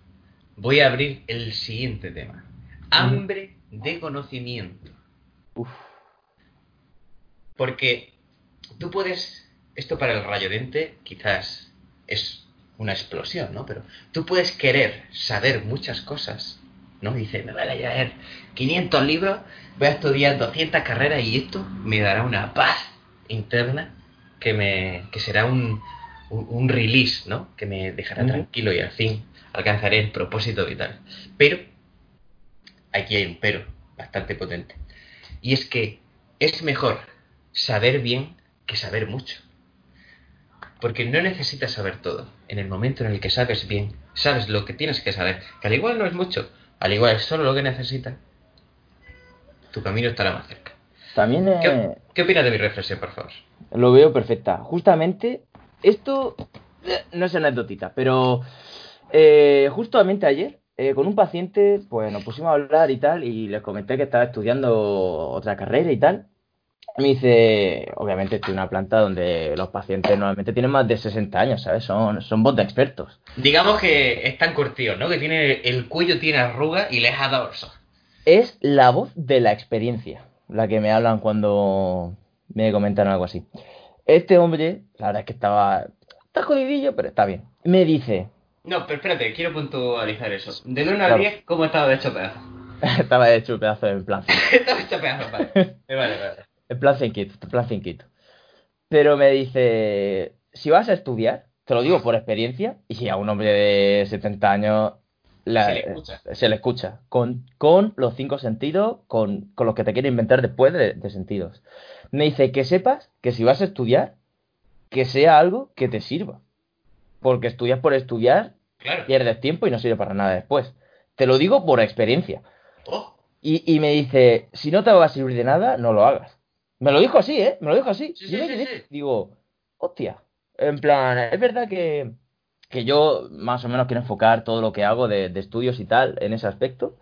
voy 0.56 0.80
a 0.80 0.88
abrir 0.88 1.22
el 1.28 1.52
siguiente 1.52 2.10
tema. 2.10 2.44
Hambre 2.90 3.51
de 3.72 3.98
conocimiento. 3.98 4.92
Uf. 5.54 5.68
Porque 7.56 8.12
tú 8.78 8.90
puedes, 8.90 9.50
esto 9.74 9.98
para 9.98 10.12
el 10.12 10.24
rayodente 10.24 10.98
quizás 11.02 11.72
es 12.06 12.46
una 12.78 12.92
explosión, 12.92 13.52
¿no? 13.54 13.66
Pero 13.66 13.82
tú 14.12 14.26
puedes 14.26 14.52
querer 14.52 15.04
saber 15.10 15.64
muchas 15.64 16.02
cosas, 16.02 16.60
¿no? 17.00 17.12
Dice, 17.14 17.42
me 17.42 17.52
voy 17.52 17.62
a 17.62 17.66
leer 17.66 18.12
500 18.54 19.04
libros, 19.04 19.40
voy 19.78 19.88
a 19.88 19.92
estudiar 19.92 20.38
200 20.38 20.82
carreras 20.82 21.24
y 21.24 21.38
esto 21.38 21.64
me 21.84 22.00
dará 22.00 22.24
una 22.24 22.54
paz 22.54 22.76
interna 23.28 23.94
que, 24.38 24.52
me, 24.52 25.04
que 25.12 25.20
será 25.20 25.46
un, 25.46 25.80
un, 26.28 26.46
un 26.48 26.68
release, 26.68 27.28
¿no? 27.28 27.54
Que 27.56 27.66
me 27.66 27.92
dejará 27.92 28.26
tranquilo 28.26 28.72
y 28.72 28.80
al 28.80 28.90
fin 28.90 29.24
alcanzaré 29.52 30.00
el 30.00 30.10
propósito 30.10 30.66
vital. 30.66 31.00
Pero, 31.38 31.71
aquí 32.92 33.16
hay 33.16 33.26
un 33.26 33.38
pero 33.40 33.64
bastante 33.96 34.34
potente. 34.34 34.76
Y 35.40 35.52
es 35.54 35.66
que 35.66 36.00
es 36.38 36.62
mejor 36.62 36.98
saber 37.52 38.00
bien 38.00 38.36
que 38.66 38.76
saber 38.76 39.06
mucho. 39.06 39.40
Porque 40.80 41.04
no 41.04 41.22
necesitas 41.22 41.72
saber 41.72 42.02
todo. 42.02 42.28
En 42.48 42.58
el 42.58 42.68
momento 42.68 43.04
en 43.04 43.12
el 43.12 43.20
que 43.20 43.30
sabes 43.30 43.68
bien, 43.68 43.96
sabes 44.14 44.48
lo 44.48 44.64
que 44.64 44.72
tienes 44.72 45.00
que 45.00 45.12
saber, 45.12 45.42
que 45.60 45.68
al 45.68 45.74
igual 45.74 45.98
no 45.98 46.06
es 46.06 46.12
mucho, 46.12 46.50
al 46.80 46.92
igual 46.92 47.16
es 47.16 47.22
solo 47.22 47.44
lo 47.44 47.54
que 47.54 47.62
necesitas, 47.62 48.14
tu 49.70 49.82
camino 49.82 50.08
estará 50.08 50.32
más 50.32 50.46
cerca. 50.48 50.72
También 51.14 51.48
eh, 51.48 51.58
¿Qué, 51.62 51.96
qué 52.14 52.22
opinas 52.22 52.44
de 52.44 52.50
mi 52.50 52.56
reflexión, 52.56 52.98
por 52.98 53.12
favor? 53.12 53.32
lo 53.74 53.92
veo 53.92 54.12
perfecta. 54.12 54.58
Justamente, 54.58 55.44
esto 55.82 56.36
eh, 56.84 57.04
no 57.12 57.26
es 57.26 57.34
anécdotita, 57.34 57.92
pero 57.94 58.42
eh, 59.12 59.68
justamente 59.72 60.26
ayer, 60.26 60.58
eh, 60.76 60.94
con 60.94 61.06
un 61.06 61.14
paciente, 61.14 61.80
pues 61.88 62.12
nos 62.12 62.24
pusimos 62.24 62.50
a 62.50 62.54
hablar 62.54 62.90
y 62.90 62.98
tal, 62.98 63.24
y 63.24 63.48
les 63.48 63.62
comenté 63.62 63.96
que 63.96 64.04
estaba 64.04 64.24
estudiando 64.24 65.28
otra 65.30 65.56
carrera 65.56 65.92
y 65.92 65.98
tal. 65.98 66.28
Me 66.98 67.08
dice, 67.08 67.90
obviamente 67.96 68.36
estoy 68.36 68.52
en 68.52 68.58
una 68.58 68.68
planta 68.68 69.00
donde 69.00 69.54
los 69.56 69.68
pacientes 69.68 70.12
normalmente 70.12 70.52
tienen 70.52 70.70
más 70.70 70.86
de 70.86 70.98
60 70.98 71.40
años, 71.40 71.62
¿sabes? 71.62 71.84
Son, 71.84 72.20
son 72.20 72.42
bots 72.42 72.56
de 72.56 72.62
expertos. 72.64 73.20
Digamos 73.36 73.80
que 73.80 74.26
están 74.26 74.52
curtidos, 74.52 74.98
¿no? 74.98 75.08
Que 75.08 75.18
tiene 75.18 75.62
el 75.62 75.88
cuello 75.88 76.18
tiene 76.18 76.38
arruga 76.38 76.88
y 76.90 77.00
les 77.00 77.18
ha 77.18 77.28
dado. 77.28 77.50
Es 78.26 78.58
la 78.60 78.90
voz 78.90 79.10
de 79.14 79.40
la 79.40 79.52
experiencia 79.52 80.24
la 80.52 80.68
que 80.68 80.80
me 80.80 80.92
hablan 80.92 81.18
cuando 81.18 82.16
me 82.52 82.72
comentan 82.72 83.08
algo 83.08 83.24
así. 83.24 83.44
Este 84.06 84.38
hombre, 84.38 84.82
la 84.98 85.06
verdad 85.08 85.20
es 85.20 85.26
que 85.26 85.32
estaba, 85.32 85.86
está 86.26 86.42
jodidillo, 86.42 86.94
pero 86.94 87.08
está 87.08 87.24
bien. 87.24 87.44
Me 87.64 87.84
dice, 87.84 88.28
No, 88.64 88.86
pero 88.86 88.96
espérate, 88.96 89.32
quiero 89.34 89.52
puntualizar 89.52 90.32
eso. 90.32 90.52
Del 90.64 90.88
1 90.88 90.92
al 91.04 91.06
Claro. 91.08 91.18
10, 91.18 91.42
¿cómo 91.44 91.64
estaba 91.64 91.88
de 91.88 91.94
hecho 91.96 92.12
pedazo? 92.14 92.40
estaba 93.00 93.30
hecho 93.32 93.54
un 93.54 93.60
pedazo 93.60 93.88
en 93.88 94.04
plan, 94.04 94.24
estaba 94.52 94.80
hecho 94.80 95.00
pedazo, 95.00 95.30
vale. 95.30 95.50
Eh, 95.88 95.94
Vale, 95.96 96.16
vale. 96.18 96.42
en 96.68 96.78
plan 96.80 96.96
cinquito, 96.96 97.34
en 97.42 97.48
plan 97.50 97.68
cinquito. 97.68 98.04
Pero 98.88 99.16
me 99.16 99.30
dice, 99.30 100.34
si 100.52 100.70
vas 100.70 100.88
a 100.88 100.92
estudiar, 100.92 101.46
te 101.64 101.74
lo 101.74 101.82
digo 101.82 102.02
por 102.02 102.14
experiencia, 102.14 102.76
y 102.88 103.08
a 103.08 103.16
un 103.16 103.28
hombre 103.28 103.52
de 103.52 104.06
70 104.06 104.52
años 104.52 104.94
la- 105.44 105.64
Se 105.66 105.72
le 105.74 105.80
escucha. 105.80 106.20
se 106.32 106.48
le 106.48 106.54
escucha, 106.56 107.00
con, 107.08 107.46
con 107.58 107.94
los 107.96 108.14
cinco 108.14 108.38
sentidos, 108.38 108.98
con, 109.06 109.52
con 109.54 109.66
los 109.66 109.74
que 109.74 109.84
te 109.84 109.92
quiere 109.92 110.08
inventar 110.08 110.40
después 110.40 110.72
de, 110.72 110.94
de 110.94 111.10
sentidos. 111.10 111.62
Me 112.10 112.24
dice 112.24 112.52
que 112.52 112.64
sepas 112.64 113.10
que 113.20 113.32
si 113.32 113.42
vas 113.44 113.60
a 113.60 113.64
estudiar, 113.64 114.14
que 114.88 115.04
sea 115.04 115.38
algo 115.38 115.72
que 115.74 115.88
te 115.88 116.00
sirva. 116.00 116.40
Porque 117.22 117.46
estudias 117.48 117.80
por 117.80 117.94
estudiar, 117.94 118.54
Claro. 118.78 119.06
pierdes 119.06 119.40
tiempo 119.40 119.66
y 119.66 119.70
no 119.70 119.78
sirve 119.78 119.96
para 119.96 120.12
nada 120.12 120.34
después. 120.34 120.74
Te 121.14 121.26
lo 121.26 121.38
digo 121.38 121.64
por 121.64 121.80
experiencia. 121.80 122.42
Oh, 122.86 123.14
Y, 123.40 123.62
y 123.72 123.78
me 123.80 123.92
dice, 123.92 124.48
si 124.52 124.70
no 124.72 124.82
te 124.82 124.90
va 124.90 125.04
a 125.04 125.08
servir 125.08 125.36
de 125.36 125.44
nada, 125.44 125.76
no 125.76 125.92
lo 125.92 126.04
hagas. 126.04 126.36
Me 126.80 126.90
lo 126.90 126.98
dijo 127.00 127.18
así, 127.18 127.40
¿eh? 127.40 127.58
Me 127.60 127.68
lo 127.68 127.76
dijo 127.76 127.90
así. 127.90 128.12
Sí, 128.16 128.26
sí, 128.26 128.66
sí. 128.66 128.66
Digo, 128.90 129.36
hostia. 129.78 130.16
En 130.58 130.78
plan, 130.80 131.16
es 131.18 131.38
verdad 131.38 131.68
que, 131.68 132.10
que 132.68 132.84
yo 132.84 133.28
más 133.30 133.64
o 133.64 133.68
menos 133.68 133.86
quiero 133.86 134.00
enfocar 134.00 134.42
todo 134.42 134.60
lo 134.60 134.72
que 134.72 134.84
hago 134.84 135.06
de, 135.06 135.28
de 135.28 135.40
estudios 135.40 135.78
y 135.78 135.84
tal 135.84 136.18
en 136.20 136.32
ese 136.32 136.48
aspecto. 136.48 136.96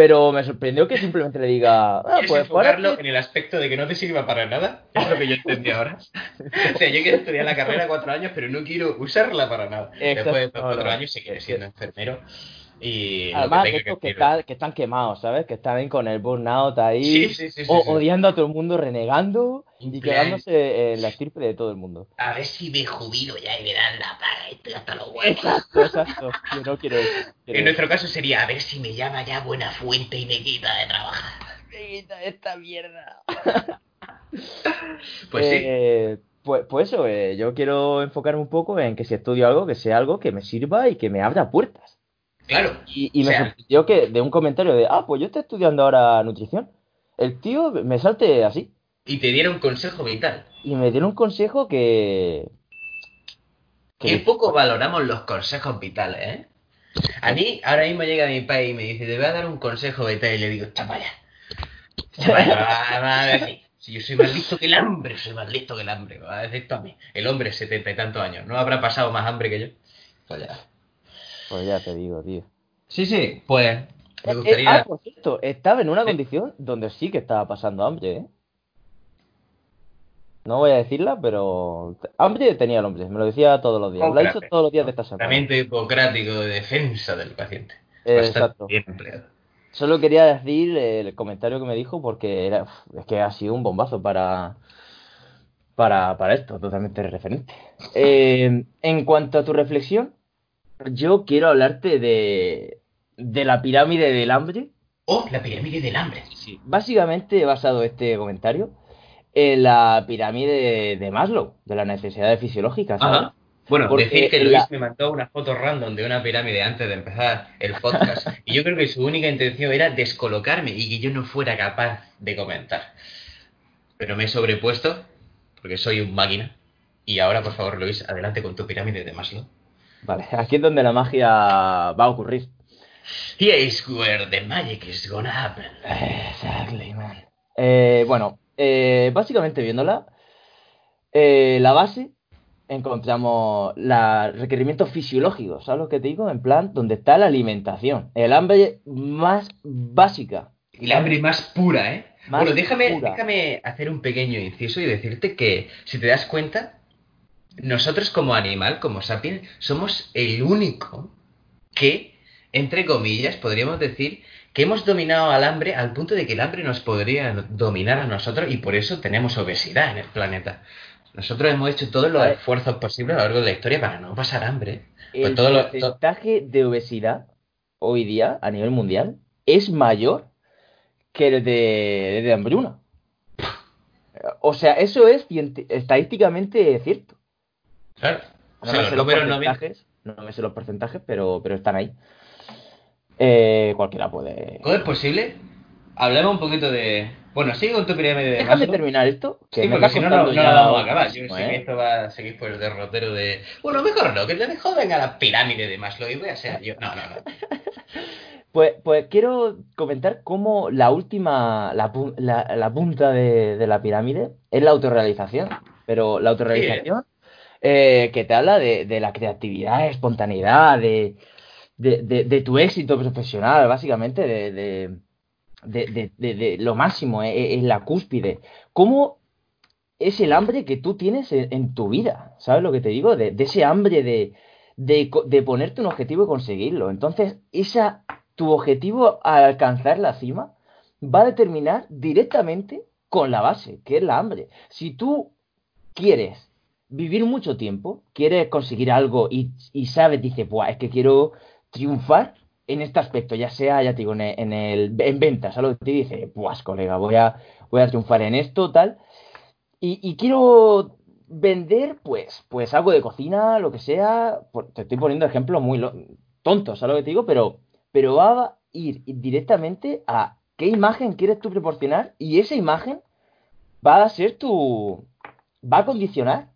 Pero 0.00 0.32
me 0.32 0.42
sorprendió 0.44 0.88
que 0.88 0.96
simplemente 0.96 1.38
le 1.38 1.46
diga, 1.46 1.98
ah, 1.98 2.02
¿Quieres 2.04 2.30
pues 2.30 2.50
ahora 2.50 2.70
enfocarlo 2.70 2.94
que- 2.96 3.00
en 3.02 3.06
el 3.08 3.16
aspecto 3.16 3.58
de 3.58 3.68
que 3.68 3.76
no 3.76 3.86
te 3.86 3.94
sirva 3.94 4.26
para 4.26 4.46
nada? 4.46 4.84
Es 4.94 5.10
lo 5.10 5.18
que 5.18 5.28
yo 5.28 5.34
entendí 5.34 5.70
ahora. 5.70 5.98
o 6.74 6.78
sea, 6.78 6.88
yo 6.88 7.02
quiero 7.02 7.18
estudiar 7.18 7.44
la 7.44 7.54
carrera 7.54 7.86
cuatro 7.86 8.10
años, 8.10 8.32
pero 8.34 8.48
no 8.48 8.64
quiero 8.64 8.96
usarla 8.98 9.46
para 9.50 9.68
nada. 9.68 9.90
Exacto. 10.00 10.32
Después 10.32 10.52
de 10.54 10.58
cuatro 10.58 10.90
años 10.90 11.12
seguiré 11.12 11.38
siendo 11.42 11.66
enfermero 11.66 12.18
y 12.80 13.32
Además, 13.32 13.64
que 13.64 13.76
estos 13.76 13.98
que, 13.98 14.00
que 14.00 14.08
está- 14.10 14.42
que 14.42 14.52
están 14.54 14.72
quemados, 14.72 15.20
¿sabes? 15.20 15.46
Que 15.46 15.54
están 15.54 15.76
ahí 15.76 15.88
con 15.88 16.08
el 16.08 16.18
burnout 16.18 16.78
ahí, 16.78 17.04
Sí, 17.04 17.34
sí, 17.34 17.50
sí, 17.50 17.64
sí, 17.64 17.70
o- 17.70 17.82
sí. 17.82 17.90
odiando 17.90 18.28
a 18.28 18.34
todo 18.34 18.46
el 18.46 18.52
mundo, 18.52 18.76
renegando 18.76 19.64
En 19.80 19.94
y 19.94 20.00
quedándose 20.00 20.92
en 20.94 21.02
la 21.02 21.08
estirpe 21.08 21.40
de 21.40 21.54
todo 21.54 21.70
el 21.70 21.76
mundo. 21.76 22.08
A 22.16 22.34
ver 22.34 22.44
si 22.44 22.70
me 22.70 22.84
jubilo 22.86 23.36
ya 23.36 23.58
y 23.60 23.62
me 23.64 23.74
dan 23.74 23.98
la 23.98 24.18
paga 24.18 24.50
y 24.50 24.54
estoy 24.54 24.72
hasta 24.72 24.94
los 24.94 25.08
huevos. 25.08 25.24
Exacto, 25.24 25.84
exacto. 25.84 26.30
Yo 26.54 26.62
no 26.64 26.78
quiero 26.78 26.96
En 27.46 27.64
nuestro 27.64 27.88
caso 27.88 28.06
sería 28.06 28.42
a 28.42 28.46
ver 28.46 28.60
si 28.60 28.78
me 28.80 28.94
llama 28.94 29.24
ya 29.24 29.40
Buena 29.40 29.70
Fuente 29.72 30.16
y 30.18 30.26
me 30.26 30.38
quita 30.40 30.74
de 30.78 30.86
trabajar. 30.86 31.40
Quita 31.70 32.22
esta 32.22 32.56
mierda. 32.56 33.22
Pues 35.30 35.46
sí. 35.48 36.22
Pues, 36.42 36.64
pues 36.68 36.88
eso, 36.88 37.06
eh, 37.06 37.36
yo 37.36 37.52
quiero 37.52 38.02
enfocarme 38.02 38.40
un 38.40 38.48
poco 38.48 38.78
en 38.78 38.96
que 38.96 39.04
si 39.04 39.12
estudio 39.14 39.46
algo, 39.46 39.66
que 39.66 39.74
sea 39.74 39.98
algo 39.98 40.18
que 40.18 40.32
me 40.32 40.40
sirva 40.40 40.88
y 40.88 40.96
que 40.96 41.10
me 41.10 41.20
abra 41.22 41.50
puertas. 41.50 41.98
Claro. 42.50 42.80
Y, 42.86 43.10
y 43.12 43.22
O 43.22 43.26
me 43.26 43.32
sea- 43.32 43.44
sorprendió 43.46 43.86
que 43.86 44.06
de 44.08 44.20
un 44.20 44.30
comentario 44.30 44.74
de, 44.74 44.86
ah, 44.90 45.04
pues 45.06 45.20
yo 45.20 45.26
estoy 45.26 45.42
estudiando 45.42 45.82
ahora 45.84 46.22
nutrición. 46.22 46.70
El 47.16 47.40
tío 47.40 47.70
me 47.70 47.98
salte 47.98 48.44
así 48.44 48.70
Y 49.04 49.18
te 49.18 49.28
diera 49.28 49.50
un 49.50 49.58
consejo 49.60 50.04
vital. 50.04 50.46
y 50.64 50.74
me 50.74 50.90
dio 50.90 51.06
un 51.06 51.14
consejo 51.14 51.68
que... 51.68 52.48
Qué 53.98 54.16
poco 54.18 54.52
valoramos 54.52 55.04
los 55.04 55.20
consejos 55.22 55.78
vitales, 55.78 56.20
¿eh? 56.22 56.46
A 57.22 57.32
mí, 57.32 57.60
ahora 57.64 57.84
mismo 57.84 58.02
llega 58.02 58.26
mi 58.26 58.40
padre 58.40 58.68
y 58.70 58.74
me 58.74 58.82
dice, 58.84 59.04
te 59.06 59.16
voy 59.16 59.26
a 59.26 59.32
dar 59.32 59.46
un 59.46 59.58
consejo 59.58 60.06
vital. 60.06 60.34
Y 60.34 60.38
le 60.38 60.48
digo, 60.48 60.66
chapaya. 60.72 61.12
Chapaya, 62.12 62.54
va, 62.56 63.00
va 63.00 63.20
a 63.22 63.26
decir. 63.26 63.60
Si 63.78 63.92
yo 63.92 64.00
soy 64.00 64.16
más 64.16 64.34
listo 64.34 64.58
que 64.58 64.66
el 64.66 64.74
hambre, 64.74 65.16
soy 65.18 65.34
más 65.34 65.50
listo 65.50 65.76
que 65.76 65.82
el 65.82 65.88
hambre. 65.90 66.18
Va 66.18 66.38
a 66.38 66.42
decir 66.42 66.62
esto 66.62 66.74
a 66.76 66.80
mí. 66.80 66.96
El 67.14 67.26
hombre, 67.26 67.52
setenta 67.52 67.90
y 67.90 67.96
tantos 67.96 68.22
años. 68.22 68.46
¿No 68.46 68.56
habrá 68.56 68.80
pasado 68.80 69.12
más 69.12 69.26
hambre 69.26 69.50
que 69.50 69.60
yo? 69.60 69.66
Pues 70.26 70.40
ya. 70.40 70.58
Pues 71.50 71.66
ya 71.66 71.80
te 71.80 71.94
digo, 71.94 72.22
tío. 72.22 72.42
Sí, 72.88 73.06
sí, 73.06 73.42
pues 73.46 73.80
me 74.24 74.32
Eh, 74.32 74.34
gustaría... 74.34 74.76
ah, 74.76 74.84
por 74.84 75.00
cierto, 75.00 75.40
estaba 75.42 75.80
en 75.82 75.88
una 75.90 76.02
Sí. 76.02 76.08
condición 76.08 76.54
donde 76.58 76.90
sí 76.90 77.10
que 77.10 77.18
estaba 77.18 77.46
pasando 77.48 77.84
hambre, 77.84 78.12
¿eh? 78.12 78.26
No 80.44 80.58
voy 80.58 80.70
a 80.70 80.76
decirla, 80.76 81.18
pero 81.20 81.96
hambre 82.16 82.54
tenía 82.54 82.78
el 82.78 82.84
hombre, 82.84 83.08
me 83.08 83.18
lo 83.18 83.26
decía 83.26 83.60
todos 83.60 83.80
los 83.80 83.92
días. 83.92 84.08
Lo 84.12 84.18
ha 84.18 84.22
dicho 84.22 84.40
todos 84.40 84.62
los 84.62 84.72
días 84.72 84.86
de 84.86 84.90
esta 84.90 85.04
semana. 85.04 85.18
Tratamiento 85.18 85.54
hipocrático 85.54 86.32
de 86.32 86.46
defensa 86.48 87.14
del 87.14 87.32
paciente. 87.32 87.74
Eh, 88.06 88.18
exacto. 88.24 88.66
bien 88.66 88.84
empleado. 88.86 89.24
Solo 89.72 90.00
quería 90.00 90.24
decir 90.24 90.76
el 90.76 91.14
comentario 91.14 91.60
que 91.60 91.66
me 91.66 91.74
dijo 91.74 92.00
porque 92.00 92.46
era, 92.46 92.66
es 92.96 93.04
que 93.04 93.20
ha 93.20 93.30
sido 93.30 93.54
un 93.54 93.62
bombazo 93.62 94.00
para, 94.00 94.56
para, 95.76 96.16
para 96.16 96.34
esto, 96.34 96.58
totalmente 96.58 97.02
referente. 97.02 97.52
Eh, 97.94 98.64
en 98.82 99.04
cuanto 99.04 99.38
a 99.38 99.44
tu 99.44 99.52
reflexión, 99.52 100.14
yo 100.86 101.24
quiero 101.24 101.48
hablarte 101.48 101.98
de, 101.98 102.78
de 103.16 103.44
la 103.44 103.62
pirámide 103.62 104.12
del 104.12 104.30
hambre. 104.30 104.68
Oh, 105.04 105.26
la 105.30 105.42
pirámide 105.42 105.80
del 105.80 105.96
hambre. 105.96 106.22
Básicamente 106.64 107.40
he 107.40 107.44
basado 107.44 107.82
este 107.82 108.16
comentario 108.16 108.70
en 109.34 109.62
la 109.62 110.04
pirámide 110.06 110.96
de, 110.96 111.10
Maslow, 111.10 111.54
de 111.64 111.74
las 111.74 111.86
necesidades 111.86 112.40
fisiológicas, 112.40 113.00
¿sabes? 113.00 113.18
Ajá. 113.18 113.34
Bueno, 113.68 113.88
Porque 113.88 114.06
decir 114.06 114.30
que 114.30 114.44
la- 114.44 114.50
Luis 114.50 114.70
me 114.70 114.78
mandó 114.78 115.12
una 115.12 115.28
foto 115.28 115.54
random 115.54 115.94
de 115.94 116.04
una 116.04 116.22
pirámide 116.24 116.60
antes 116.62 116.88
de 116.88 116.94
empezar 116.94 117.48
el 117.60 117.74
podcast. 117.74 118.26
y 118.44 118.54
yo 118.54 118.64
creo 118.64 118.76
que 118.76 118.88
su 118.88 119.04
única 119.04 119.28
intención 119.28 119.72
era 119.72 119.90
descolocarme 119.90 120.72
y 120.72 120.88
que 120.88 120.98
yo 120.98 121.10
no 121.10 121.22
fuera 121.24 121.56
capaz 121.56 122.00
de 122.18 122.34
comentar. 122.34 122.94
Pero 123.96 124.16
me 124.16 124.24
he 124.24 124.28
sobrepuesto 124.28 125.04
porque 125.60 125.76
soy 125.76 126.00
un 126.00 126.14
máquina. 126.14 126.56
Y 127.04 127.20
ahora, 127.20 127.42
por 127.42 127.52
favor, 127.52 127.78
Luis, 127.78 128.08
adelante 128.08 128.42
con 128.42 128.56
tu 128.56 128.66
pirámide 128.66 129.04
de 129.04 129.12
Maslow. 129.12 129.46
Vale, 130.02 130.26
aquí 130.32 130.56
es 130.56 130.62
donde 130.62 130.82
la 130.82 130.92
magia 130.92 131.28
va 131.28 132.04
a 132.04 132.08
ocurrir. 132.08 132.48
Here 133.38 133.58
is 133.58 133.86
where 133.88 134.26
the 134.26 134.42
magic 134.42 134.86
is 134.86 135.10
gonna 135.10 135.30
happen. 135.30 135.66
Exactly, 135.84 136.94
man. 136.94 137.16
Eh, 137.56 138.04
bueno, 138.06 138.38
eh, 138.56 139.10
básicamente 139.12 139.62
viéndola, 139.62 140.06
eh, 141.12 141.58
la 141.60 141.72
base 141.72 142.10
encontramos 142.68 143.72
los 143.76 144.38
requerimientos 144.38 144.90
fisiológicos, 144.90 145.64
¿sabes 145.64 145.80
lo 145.80 145.88
que 145.88 145.98
te 145.98 146.08
digo? 146.08 146.30
En 146.30 146.40
plan, 146.40 146.72
donde 146.72 146.94
está 146.94 147.18
la 147.18 147.26
alimentación, 147.26 148.10
el 148.14 148.32
hambre 148.32 148.80
más 148.86 149.48
básica. 149.64 150.52
Y 150.72 150.86
la 150.86 150.98
hambre 150.98 151.18
más 151.18 151.52
pura, 151.54 151.94
¿eh? 151.94 152.06
Más 152.28 152.42
bueno, 152.42 152.54
déjame, 152.54 152.90
pura. 152.90 153.10
déjame 153.10 153.60
hacer 153.64 153.90
un 153.90 154.00
pequeño 154.00 154.38
inciso 154.38 154.80
y 154.80 154.86
decirte 154.86 155.34
que, 155.34 155.68
si 155.84 155.98
te 155.98 156.06
das 156.06 156.26
cuenta, 156.26 156.79
nosotros 157.56 158.10
como 158.10 158.34
animal, 158.34 158.80
como 158.80 159.02
sapiens, 159.02 159.48
somos 159.58 160.10
el 160.14 160.42
único 160.42 161.10
que, 161.74 162.18
entre 162.52 162.84
comillas, 162.84 163.36
podríamos 163.36 163.78
decir 163.78 164.22
que 164.52 164.62
hemos 164.62 164.84
dominado 164.84 165.30
al 165.30 165.44
hambre 165.44 165.74
al 165.74 165.92
punto 165.92 166.14
de 166.14 166.26
que 166.26 166.32
el 166.32 166.40
hambre 166.40 166.64
nos 166.64 166.80
podría 166.80 167.32
dominar 167.50 167.98
a 167.98 168.06
nosotros 168.06 168.50
y 168.50 168.56
por 168.58 168.74
eso 168.74 169.00
tenemos 169.00 169.36
obesidad 169.38 169.92
en 169.92 169.98
el 169.98 170.06
planeta. 170.06 170.62
Nosotros 171.14 171.52
hemos 171.52 171.70
hecho 171.70 171.90
todos 171.90 172.10
los 172.10 172.24
esfuerzos 172.26 172.76
posibles 172.76 173.16
a 173.16 173.18
lo 173.20 173.24
largo 173.26 173.38
de 173.40 173.44
la 173.46 173.52
historia 173.52 173.80
para 173.80 174.00
no 174.00 174.14
pasar 174.14 174.44
hambre. 174.44 174.86
Pues 175.12 175.26
El 175.26 175.34
todo 175.34 175.50
lo- 175.50 175.64
to- 175.66 175.70
porcentaje 175.72 176.40
de 176.46 176.64
obesidad 176.64 177.26
hoy 177.78 178.04
día 178.04 178.38
a 178.42 178.50
nivel 178.50 178.70
mundial 178.70 179.16
es 179.46 179.70
mayor 179.70 180.26
que 181.12 181.28
el 181.28 181.44
de, 181.44 182.20
de 182.24 182.32
hambruna. 182.32 182.78
O 184.40 184.52
sea, 184.54 184.74
eso 184.74 185.08
es 185.08 185.26
estadísticamente 185.68 186.78
cierto. 186.80 187.16
Claro. 188.00 188.18
O 188.60 188.66
No 188.66 188.70
sea, 188.72 188.72
me 188.72 188.78
los 188.82 188.90
sé 188.90 188.96
los 188.96 189.06
números 189.06 189.28
no 189.28 189.38
mienten. 189.38 189.58
porcentajes, 189.60 189.86
no 190.04 190.22
me 190.24 190.32
sé 190.32 190.42
los 190.42 190.52
porcentajes, 190.52 191.00
pero, 191.06 191.40
pero 191.42 191.54
están 191.54 191.76
ahí. 191.76 191.92
Eh, 193.18 193.74
cualquiera 193.76 194.10
puede. 194.10 194.58
¿Cómo 194.62 194.74
es 194.74 194.82
posible? 194.82 195.34
Hablemos 195.96 196.32
un 196.34 196.38
poquito 196.40 196.70
de... 196.70 197.10
Bueno, 197.34 197.54
sigue 197.54 197.74
con 197.74 197.86
tu 197.86 197.94
pirámide 197.94 198.24
de 198.24 198.30
Déjame 198.38 198.50
Maslow. 198.56 198.70
terminar 198.72 199.06
esto. 199.06 199.38
Que 199.50 199.62
Sí, 199.62 199.68
me 199.68 199.74
porque 199.74 199.88
si 199.90 200.00
no, 200.00 200.08
no, 200.08 200.24
no 200.26 200.32
la 200.32 200.52
vamos 200.52 200.80
a 200.80 200.82
acabar. 200.84 201.06
Yo 201.12 201.12
sé 201.12 201.28
que 201.28 201.42
¿eh? 201.42 201.56
esto 201.56 201.76
va 201.76 202.04
a 202.04 202.10
seguir 202.10 202.38
por 202.38 202.50
el 202.50 202.58
derrotero 202.58 203.12
de... 203.12 203.42
Bueno, 203.62 203.82
mejor 203.82 204.14
no, 204.14 204.26
que 204.26 204.34
le 204.34 204.56
joden 204.56 204.92
a 204.92 204.98
la 204.98 205.18
pirámide 205.18 205.68
de 205.68 205.78
Maslow 205.78 206.08
y 206.08 206.16
voy 206.16 206.30
a 206.30 206.36
ser 206.36 206.60
yo. 206.62 206.74
No, 206.80 206.88
no, 206.94 207.02
no. 207.02 207.22
Pues, 208.52 208.72
pues 208.82 209.06
quiero 209.08 209.58
comentar 209.76 210.22
cómo 210.24 210.70
la 210.70 210.90
última, 210.90 211.72
la, 211.72 211.92
la- 212.16 212.56
la 212.56 212.70
punta 212.72 213.12
de, 213.12 213.56
de 213.56 213.66
la 213.68 213.80
pirámide 213.80 214.30
es 214.50 214.60
la 214.60 214.72
autorrealización. 214.72 215.48
Pero 215.86 216.18
la 216.18 216.30
autorrealización 216.30 217.04
eh, 217.60 218.10
que 218.12 218.24
te 218.24 218.34
habla 218.34 218.58
de, 218.58 218.86
de 218.86 219.00
la 219.00 219.12
creatividad, 219.12 219.86
espontaneidad, 219.88 220.78
de, 220.78 221.16
de, 221.76 222.24
de- 222.24 222.40
tu 222.42 222.58
éxito 222.58 222.98
profesional, 222.98 223.68
básicamente, 223.68 224.22
de, 224.26 224.98
lo 226.58 226.74
máximo, 226.74 227.22
eh, 227.22 227.54
en 227.54 227.68
la 227.68 227.84
cúspide. 227.84 228.40
¿Cómo 228.72 229.18
es 229.98 230.20
el 230.20 230.32
hambre 230.32 230.64
que 230.64 230.76
tú 230.76 230.96
tienes 230.96 231.32
en, 231.32 231.52
en 231.52 231.74
tu 231.74 231.88
vida? 231.88 232.34
¿Sabes 232.38 232.62
lo 232.62 232.72
que 232.72 232.80
te 232.80 232.88
digo? 232.90 233.16
De, 233.16 233.34
ese 233.38 233.64
hambre 233.64 234.02
de 234.76 235.42
ponerte 235.42 235.80
un 235.80 235.86
objetivo 235.88 236.24
y 236.24 236.28
conseguirlo. 236.28 236.90
Entonces, 236.90 237.38
esa, 237.52 238.04
tu 238.34 238.50
objetivo 238.50 239.20
al 239.24 239.44
alcanzar 239.44 239.98
la 239.98 240.14
cima 240.14 240.54
va 241.02 241.22
a 241.22 241.26
determinar 241.26 241.86
directamente 241.88 242.84
con 243.08 243.30
la 243.30 243.40
base, 243.40 243.80
que 243.84 243.96
es 243.98 244.02
la 244.02 244.18
hambre. 244.18 244.48
Si 244.68 244.92
tú 244.92 245.32
quieres 245.94 246.49
vivir 246.90 247.24
mucho 247.24 247.56
tiempo, 247.56 248.02
quieres 248.12 248.48
conseguir 248.48 248.90
algo 248.92 249.28
y, 249.30 249.50
sabes, 249.86 250.20
dices, 250.20 250.48
Buah, 250.48 250.70
es 250.70 250.76
que 250.78 250.90
quiero 250.90 251.32
triunfar 251.70 252.34
en 252.66 252.82
este 252.82 253.00
aspecto, 253.00 253.34
ya 253.34 253.50
sea, 253.50 253.82
ya 253.82 253.92
te 253.92 253.98
digo, 253.98 254.12
en, 254.12 254.20
el- 254.20 254.34
en, 254.38 254.52
el, 254.52 254.96
en 255.00 255.18
ventas, 255.18 255.56
algo 255.58 255.76
que 255.78 255.84
te 255.84 255.90
dice, 255.92 256.30
pues 256.34 256.62
colega, 256.62 256.96
voy 256.98 257.14
a, 257.16 257.36
voy 257.70 257.80
a 257.82 257.88
triunfar 257.88 258.22
en 258.22 258.34
esto, 258.34 258.70
tal, 258.72 258.98
y, 259.82 260.16
quiero 260.16 260.98
vender, 261.26 261.98
pues, 262.02 262.44
pues 262.50 262.74
algo 262.74 262.90
de 262.90 263.00
cocina, 263.00 263.58
lo 263.58 263.70
que 263.72 263.78
sea, 263.78 264.40
te 264.74 264.82
estoy 264.82 264.98
poniendo 264.98 265.24
ejemplos 265.24 265.62
muy 265.62 265.80
tontos, 266.42 266.78
¿sabes 266.78 266.92
lo 266.94 266.98
que 266.98 267.04
te 267.04 267.10
digo? 267.10 267.24
Pero, 267.24 267.60
pero 267.90 268.16
va 268.16 268.42
a 268.44 268.58
ir 268.72 269.02
directamente 269.06 270.02
a 270.06 270.36
qué 270.56 270.66
imagen 270.66 271.14
quieres 271.14 271.40
tú 271.40 271.50
proporcionar 271.50 272.14
y 272.18 272.40
esa 272.40 272.54
imagen 272.54 273.00
va 273.86 274.02
a 274.02 274.08
ser 274.10 274.36
tu, 274.36 275.06
va 275.64 275.78
a 275.78 275.86
condicionar 275.86 276.50